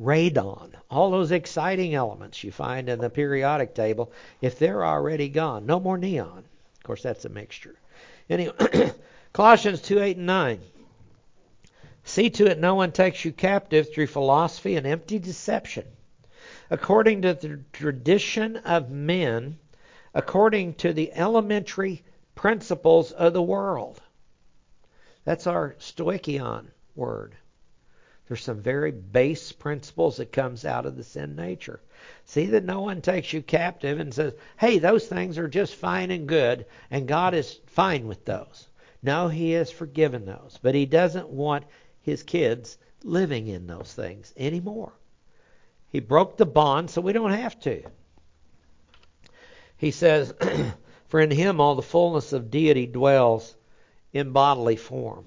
radon, 0.00 0.72
all 0.90 1.10
those 1.10 1.32
exciting 1.32 1.94
elements 1.94 2.44
you 2.44 2.52
find 2.52 2.88
in 2.88 2.98
the 2.98 3.10
periodic 3.10 3.74
table, 3.74 4.12
if 4.40 4.58
they're 4.58 4.84
already 4.84 5.28
gone, 5.28 5.66
no 5.66 5.80
more 5.80 5.98
neon. 5.98 6.44
Of 6.76 6.82
course, 6.82 7.02
that's 7.02 7.24
a 7.24 7.28
mixture. 7.28 7.74
Anyway, 8.28 8.54
Colossians 9.36 9.82
2 9.82 10.00
8 10.00 10.16
and 10.16 10.24
9. 10.24 10.60
See 12.04 12.30
to 12.30 12.46
it 12.46 12.58
no 12.58 12.74
one 12.74 12.90
takes 12.90 13.22
you 13.22 13.32
captive 13.32 13.92
through 13.92 14.06
philosophy 14.06 14.76
and 14.76 14.86
empty 14.86 15.18
deception 15.18 15.84
according 16.70 17.20
to 17.20 17.34
the 17.34 17.60
tradition 17.70 18.56
of 18.56 18.88
men, 18.88 19.58
according 20.14 20.72
to 20.76 20.94
the 20.94 21.12
elementary 21.12 22.02
principles 22.34 23.12
of 23.12 23.34
the 23.34 23.42
world. 23.42 24.00
That's 25.24 25.46
our 25.46 25.76
stoichion 25.80 26.68
word. 26.94 27.36
There's 28.28 28.42
some 28.42 28.62
very 28.62 28.90
base 28.90 29.52
principles 29.52 30.16
that 30.16 30.32
comes 30.32 30.64
out 30.64 30.86
of 30.86 30.96
the 30.96 31.04
sin 31.04 31.36
nature. 31.36 31.80
See 32.24 32.46
that 32.46 32.64
no 32.64 32.80
one 32.80 33.02
takes 33.02 33.34
you 33.34 33.42
captive 33.42 34.00
and 34.00 34.14
says, 34.14 34.32
"Hey, 34.56 34.78
those 34.78 35.06
things 35.06 35.36
are 35.36 35.46
just 35.46 35.74
fine 35.74 36.10
and 36.10 36.26
good, 36.26 36.64
and 36.90 37.06
God 37.06 37.34
is 37.34 37.60
fine 37.66 38.08
with 38.08 38.24
those." 38.24 38.68
No, 39.06 39.28
He 39.28 39.52
has 39.52 39.70
forgiven 39.70 40.26
those, 40.26 40.58
but 40.60 40.74
He 40.74 40.84
doesn't 40.84 41.28
want 41.28 41.64
His 42.02 42.24
kids 42.24 42.76
living 43.04 43.46
in 43.46 43.68
those 43.68 43.94
things 43.94 44.34
anymore. 44.36 44.92
He 45.88 46.00
broke 46.00 46.36
the 46.36 46.44
bond 46.44 46.90
so 46.90 47.00
we 47.00 47.12
don't 47.12 47.30
have 47.30 47.58
to. 47.60 47.84
He 49.76 49.92
says, 49.92 50.34
For 51.08 51.20
in 51.20 51.30
him 51.30 51.60
all 51.60 51.76
the 51.76 51.82
fullness 51.82 52.32
of 52.32 52.50
deity 52.50 52.86
dwells 52.86 53.54
in 54.12 54.32
bodily 54.32 54.74
form. 54.74 55.26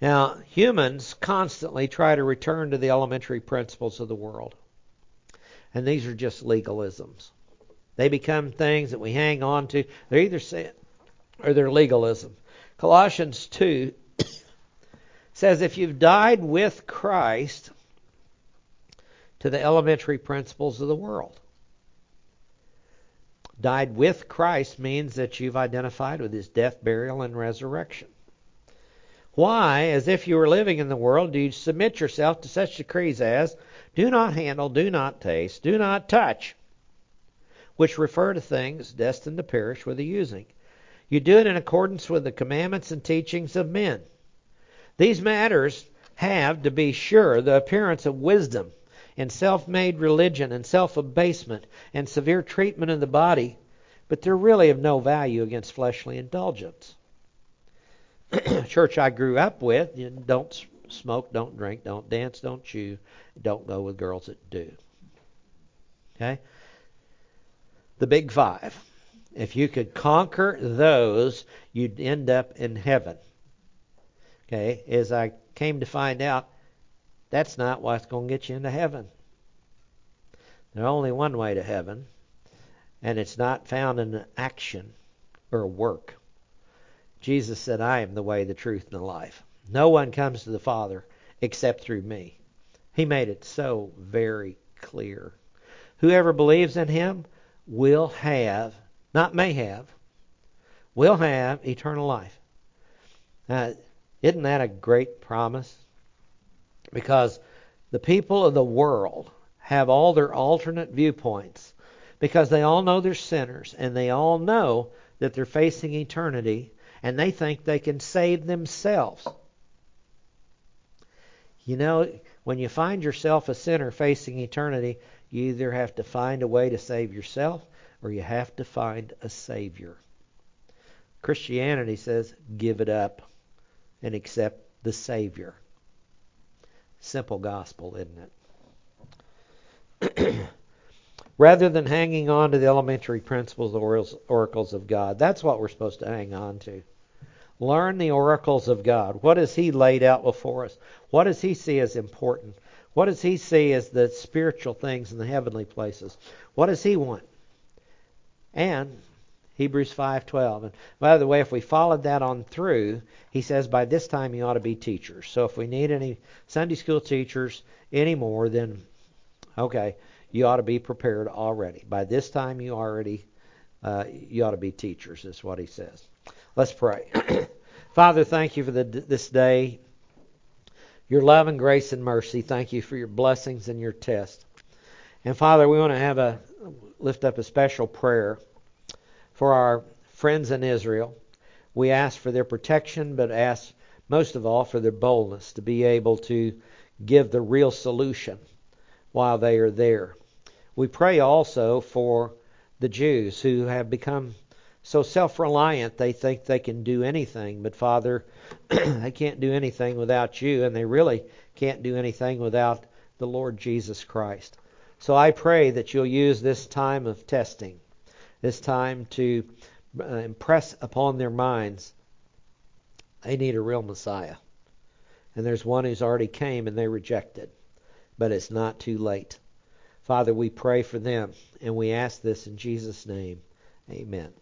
Now, 0.00 0.38
humans 0.38 1.14
constantly 1.14 1.86
try 1.86 2.16
to 2.16 2.24
return 2.24 2.72
to 2.72 2.78
the 2.78 2.90
elementary 2.90 3.40
principles 3.40 4.00
of 4.00 4.08
the 4.08 4.16
world. 4.16 4.56
And 5.72 5.86
these 5.86 6.04
are 6.06 6.14
just 6.14 6.44
legalisms. 6.44 7.30
They 7.94 8.08
become 8.08 8.50
things 8.50 8.90
that 8.90 8.98
we 8.98 9.12
hang 9.12 9.44
on 9.44 9.68
to. 9.68 9.84
They're 10.08 10.20
either 10.20 10.40
sin 10.40 10.72
or 11.44 11.52
they're 11.52 11.70
legalism. 11.70 12.36
Colossians 12.80 13.46
2 13.48 13.92
says, 15.34 15.60
If 15.60 15.76
you've 15.76 15.98
died 15.98 16.42
with 16.42 16.86
Christ, 16.86 17.68
to 19.40 19.50
the 19.50 19.60
elementary 19.60 20.16
principles 20.16 20.80
of 20.80 20.88
the 20.88 20.94
world. 20.94 21.38
Died 23.60 23.94
with 23.94 24.28
Christ 24.28 24.78
means 24.78 25.16
that 25.16 25.38
you've 25.38 25.58
identified 25.58 26.22
with 26.22 26.32
his 26.32 26.48
death, 26.48 26.82
burial, 26.82 27.20
and 27.20 27.36
resurrection. 27.36 28.08
Why, 29.32 29.88
as 29.88 30.08
if 30.08 30.26
you 30.26 30.36
were 30.36 30.48
living 30.48 30.78
in 30.78 30.88
the 30.88 30.96
world, 30.96 31.32
do 31.32 31.38
you 31.38 31.52
submit 31.52 32.00
yourself 32.00 32.40
to 32.40 32.48
such 32.48 32.78
decrees 32.78 33.20
as 33.20 33.54
do 33.94 34.10
not 34.10 34.32
handle, 34.32 34.70
do 34.70 34.90
not 34.90 35.20
taste, 35.20 35.62
do 35.62 35.76
not 35.76 36.08
touch, 36.08 36.56
which 37.76 37.98
refer 37.98 38.32
to 38.32 38.40
things 38.40 38.90
destined 38.90 39.36
to 39.36 39.42
perish 39.42 39.84
with 39.84 39.98
the 39.98 40.04
using? 40.06 40.46
You 41.10 41.18
do 41.18 41.38
it 41.38 41.46
in 41.46 41.56
accordance 41.56 42.08
with 42.08 42.22
the 42.24 42.32
commandments 42.32 42.92
and 42.92 43.02
teachings 43.02 43.56
of 43.56 43.68
men. 43.68 44.00
These 44.96 45.20
matters 45.20 45.84
have, 46.14 46.62
to 46.62 46.70
be 46.70 46.92
sure, 46.92 47.42
the 47.42 47.56
appearance 47.56 48.06
of 48.06 48.20
wisdom 48.20 48.70
and 49.16 49.30
self 49.30 49.66
made 49.66 49.98
religion 49.98 50.52
and 50.52 50.64
self 50.64 50.96
abasement 50.96 51.66
and 51.92 52.08
severe 52.08 52.42
treatment 52.42 52.92
of 52.92 53.00
the 53.00 53.08
body, 53.08 53.58
but 54.06 54.22
they're 54.22 54.36
really 54.36 54.70
of 54.70 54.78
no 54.78 55.00
value 55.00 55.42
against 55.42 55.72
fleshly 55.72 56.16
indulgence. 56.16 56.94
Church 58.68 58.96
I 58.96 59.10
grew 59.10 59.36
up 59.36 59.62
with, 59.62 59.98
you 59.98 60.10
don't 60.10 60.66
smoke, 60.88 61.32
don't 61.32 61.56
drink, 61.56 61.82
don't 61.82 62.08
dance, 62.08 62.38
don't 62.38 62.62
chew, 62.62 62.98
don't 63.40 63.66
go 63.66 63.80
with 63.80 63.96
girls 63.96 64.26
that 64.26 64.48
do. 64.48 64.70
Okay? 66.16 66.38
The 67.98 68.06
big 68.06 68.30
five. 68.30 68.78
If 69.34 69.56
you 69.56 69.68
could 69.68 69.94
conquer 69.94 70.58
those, 70.60 71.44
you'd 71.72 72.00
end 72.00 72.30
up 72.30 72.56
in 72.56 72.76
heaven. 72.76 73.16
Okay? 74.48 74.82
As 74.88 75.12
I 75.12 75.32
came 75.54 75.80
to 75.80 75.86
find 75.86 76.20
out, 76.20 76.48
that's 77.30 77.56
not 77.56 77.80
what's 77.80 78.06
going 78.06 78.26
to 78.26 78.34
get 78.34 78.48
you 78.48 78.56
into 78.56 78.70
heaven. 78.70 79.06
There's 80.74 80.86
only 80.86 81.12
one 81.12 81.36
way 81.36 81.54
to 81.54 81.62
heaven, 81.62 82.06
and 83.02 83.18
it's 83.18 83.38
not 83.38 83.68
found 83.68 84.00
in 84.00 84.24
action 84.36 84.92
or 85.52 85.66
work. 85.66 86.16
Jesus 87.20 87.58
said, 87.58 87.80
I 87.80 88.00
am 88.00 88.14
the 88.14 88.22
way, 88.22 88.44
the 88.44 88.54
truth, 88.54 88.84
and 88.84 89.00
the 89.00 89.04
life. 89.04 89.42
No 89.68 89.90
one 89.90 90.10
comes 90.10 90.44
to 90.44 90.50
the 90.50 90.58
Father 90.58 91.06
except 91.40 91.82
through 91.82 92.02
me. 92.02 92.38
He 92.92 93.04
made 93.04 93.28
it 93.28 93.44
so 93.44 93.92
very 93.96 94.56
clear. 94.80 95.34
Whoever 95.98 96.32
believes 96.32 96.76
in 96.76 96.88
him 96.88 97.26
will 97.66 98.08
have, 98.08 98.74
not 99.12 99.34
may 99.34 99.52
have, 99.52 99.86
will 100.94 101.16
have 101.16 101.66
eternal 101.66 102.06
life. 102.06 102.38
Now, 103.48 103.74
isn't 104.22 104.42
that 104.42 104.60
a 104.60 104.68
great 104.68 105.20
promise? 105.20 105.74
because 106.92 107.38
the 107.90 107.98
people 107.98 108.44
of 108.44 108.54
the 108.54 108.64
world 108.64 109.30
have 109.58 109.88
all 109.88 110.12
their 110.12 110.32
alternate 110.32 110.90
viewpoints 110.90 111.72
because 112.18 112.48
they 112.48 112.62
all 112.62 112.82
know 112.82 113.00
they're 113.00 113.14
sinners 113.14 113.74
and 113.78 113.96
they 113.96 114.10
all 114.10 114.38
know 114.38 114.90
that 115.18 115.34
they're 115.34 115.46
facing 115.46 115.94
eternity 115.94 116.72
and 117.02 117.18
they 117.18 117.30
think 117.30 117.64
they 117.64 117.78
can 117.78 118.00
save 118.00 118.46
themselves. 118.46 119.26
You 121.64 121.76
know, 121.76 122.10
when 122.44 122.58
you 122.58 122.68
find 122.68 123.02
yourself 123.02 123.48
a 123.48 123.54
sinner 123.54 123.90
facing 123.90 124.38
eternity, 124.38 124.98
you 125.30 125.44
either 125.44 125.70
have 125.70 125.94
to 125.96 126.04
find 126.04 126.42
a 126.42 126.48
way 126.48 126.70
to 126.70 126.78
save 126.78 127.14
yourself 127.14 127.64
or 128.02 128.10
you 128.10 128.22
have 128.22 128.54
to 128.56 128.64
find 128.64 129.12
a 129.22 129.28
Savior. 129.28 129.96
Christianity 131.22 131.96
says 131.96 132.34
give 132.56 132.80
it 132.80 132.88
up 132.88 133.22
and 134.02 134.14
accept 134.14 134.62
the 134.82 134.92
Savior. 134.92 135.54
Simple 137.00 137.38
gospel, 137.38 137.96
isn't 137.96 138.30
it? 140.18 140.46
Rather 141.38 141.68
than 141.68 141.86
hanging 141.86 142.28
on 142.28 142.50
to 142.50 142.58
the 142.58 142.66
elementary 142.66 143.20
principles, 143.20 143.72
the 143.72 144.18
oracles 144.28 144.74
of 144.74 144.86
God. 144.86 145.18
That's 145.18 145.42
what 145.42 145.60
we're 145.60 145.68
supposed 145.68 146.00
to 146.00 146.06
hang 146.06 146.34
on 146.34 146.58
to. 146.60 146.82
Learn 147.58 147.98
the 147.98 148.10
oracles 148.10 148.68
of 148.68 148.82
God. 148.82 149.22
What 149.22 149.36
has 149.36 149.54
He 149.54 149.70
laid 149.70 150.02
out 150.02 150.22
before 150.22 150.64
us? 150.64 150.76
What 151.10 151.24
does 151.24 151.40
He 151.40 151.54
see 151.54 151.80
as 151.80 151.96
important? 151.96 152.56
What 152.94 153.06
does 153.06 153.22
He 153.22 153.36
see 153.36 153.72
as 153.74 153.90
the 153.90 154.08
spiritual 154.08 154.74
things 154.74 155.12
in 155.12 155.18
the 155.18 155.26
heavenly 155.26 155.66
places? 155.66 156.16
What 156.54 156.66
does 156.66 156.82
He 156.82 156.96
want? 156.96 157.22
And 158.54 159.00
Hebrews 159.60 159.92
5:12. 159.92 160.64
And 160.64 160.72
by 160.98 161.18
the 161.18 161.26
way, 161.26 161.40
if 161.40 161.52
we 161.52 161.60
followed 161.60 162.04
that 162.04 162.22
on 162.22 162.44
through, 162.44 163.02
he 163.30 163.42
says 163.42 163.68
by 163.68 163.84
this 163.84 164.08
time 164.08 164.34
you 164.34 164.44
ought 164.44 164.54
to 164.54 164.60
be 164.60 164.74
teachers. 164.74 165.28
So 165.28 165.44
if 165.44 165.58
we 165.58 165.66
need 165.66 165.90
any 165.90 166.16
Sunday 166.46 166.76
school 166.76 167.00
teachers 167.00 167.62
anymore, 167.92 168.48
then 168.48 168.82
okay, 169.58 169.96
you 170.30 170.46
ought 170.46 170.56
to 170.56 170.62
be 170.62 170.78
prepared 170.78 171.28
already. 171.28 171.84
By 171.86 172.04
this 172.04 172.30
time 172.30 172.62
you 172.62 172.72
already 172.72 173.26
uh, 173.82 174.04
you 174.08 174.44
ought 174.44 174.52
to 174.52 174.56
be 174.56 174.72
teachers. 174.72 175.26
Is 175.26 175.44
what 175.44 175.58
he 175.58 175.66
says. 175.66 176.08
Let's 176.56 176.72
pray. 176.72 177.10
Father, 177.94 178.24
thank 178.24 178.56
you 178.56 178.64
for 178.64 178.70
the, 178.70 178.84
this 178.84 179.28
day. 179.28 179.80
Your 181.08 181.20
love 181.20 181.48
and 181.48 181.58
grace 181.58 181.92
and 181.92 182.02
mercy. 182.02 182.40
Thank 182.40 182.72
you 182.72 182.80
for 182.80 182.96
your 182.96 183.08
blessings 183.08 183.68
and 183.68 183.78
your 183.78 183.92
test. 183.92 184.44
And 185.24 185.36
Father, 185.36 185.68
we 185.68 185.78
want 185.78 185.92
to 185.92 185.98
have 185.98 186.16
a 186.16 186.38
lift 186.98 187.24
up 187.24 187.38
a 187.38 187.42
special 187.42 187.86
prayer 187.86 188.38
for 189.32 189.52
our 189.54 189.84
friends 190.12 190.50
in 190.50 190.62
Israel. 190.62 191.16
We 191.74 191.90
ask 191.90 192.18
for 192.18 192.30
their 192.30 192.44
protection, 192.44 193.16
but 193.16 193.30
ask 193.30 193.72
most 194.08 194.36
of 194.36 194.44
all 194.44 194.64
for 194.64 194.80
their 194.80 194.92
boldness 194.92 195.52
to 195.54 195.62
be 195.62 195.84
able 195.84 196.18
to 196.18 196.60
give 197.04 197.30
the 197.30 197.40
real 197.40 197.70
solution 197.70 198.38
while 199.12 199.38
they 199.38 199.58
are 199.58 199.70
there. 199.70 200.14
We 200.76 200.88
pray 200.88 201.20
also 201.20 201.80
for 201.80 202.34
the 202.80 202.88
Jews 202.88 203.40
who 203.40 203.66
have 203.66 203.88
become 203.88 204.34
so 204.82 205.02
self 205.02 205.38
reliant 205.38 205.96
they 205.96 206.12
think 206.12 206.44
they 206.44 206.58
can 206.58 206.82
do 206.82 207.02
anything. 207.02 207.62
But 207.62 207.76
Father, 207.76 208.24
they 208.68 209.12
can't 209.12 209.40
do 209.40 209.52
anything 209.52 209.96
without 209.96 210.40
you, 210.40 210.64
and 210.64 210.74
they 210.74 210.84
really 210.84 211.22
can't 211.54 211.82
do 211.82 211.96
anything 211.96 212.38
without 212.38 212.84
the 213.18 213.26
Lord 213.26 213.58
Jesus 213.58 214.04
Christ. 214.04 214.56
So 215.00 215.16
I 215.16 215.32
pray 215.32 215.70
that 215.72 215.92
you'll 215.92 216.06
use 216.06 216.40
this 216.40 216.66
time 216.66 217.06
of 217.06 217.26
testing 217.26 217.80
this 218.40 218.60
time 218.60 219.06
to 219.10 219.44
uh, 219.98 220.04
impress 220.04 220.76
upon 220.80 221.18
their 221.18 221.30
minds 221.30 221.92
they 223.22 223.36
need 223.36 223.54
a 223.54 223.60
real 223.60 223.82
Messiah. 223.82 224.36
And 225.36 225.44
there's 225.44 225.64
one 225.64 225.84
who's 225.84 226.02
already 226.02 226.26
came 226.26 226.66
and 226.66 226.76
they 226.76 226.88
rejected. 226.88 227.50
But 228.16 228.32
it's 228.32 228.50
not 228.50 228.80
too 228.80 228.96
late. 228.98 229.38
Father, 230.02 230.32
we 230.32 230.48
pray 230.48 230.82
for 230.82 230.98
them 230.98 231.32
and 231.60 231.76
we 231.76 231.92
ask 231.92 232.22
this 232.22 232.46
in 232.46 232.56
Jesus' 232.56 233.06
name. 233.06 233.42
Amen. 233.90 234.32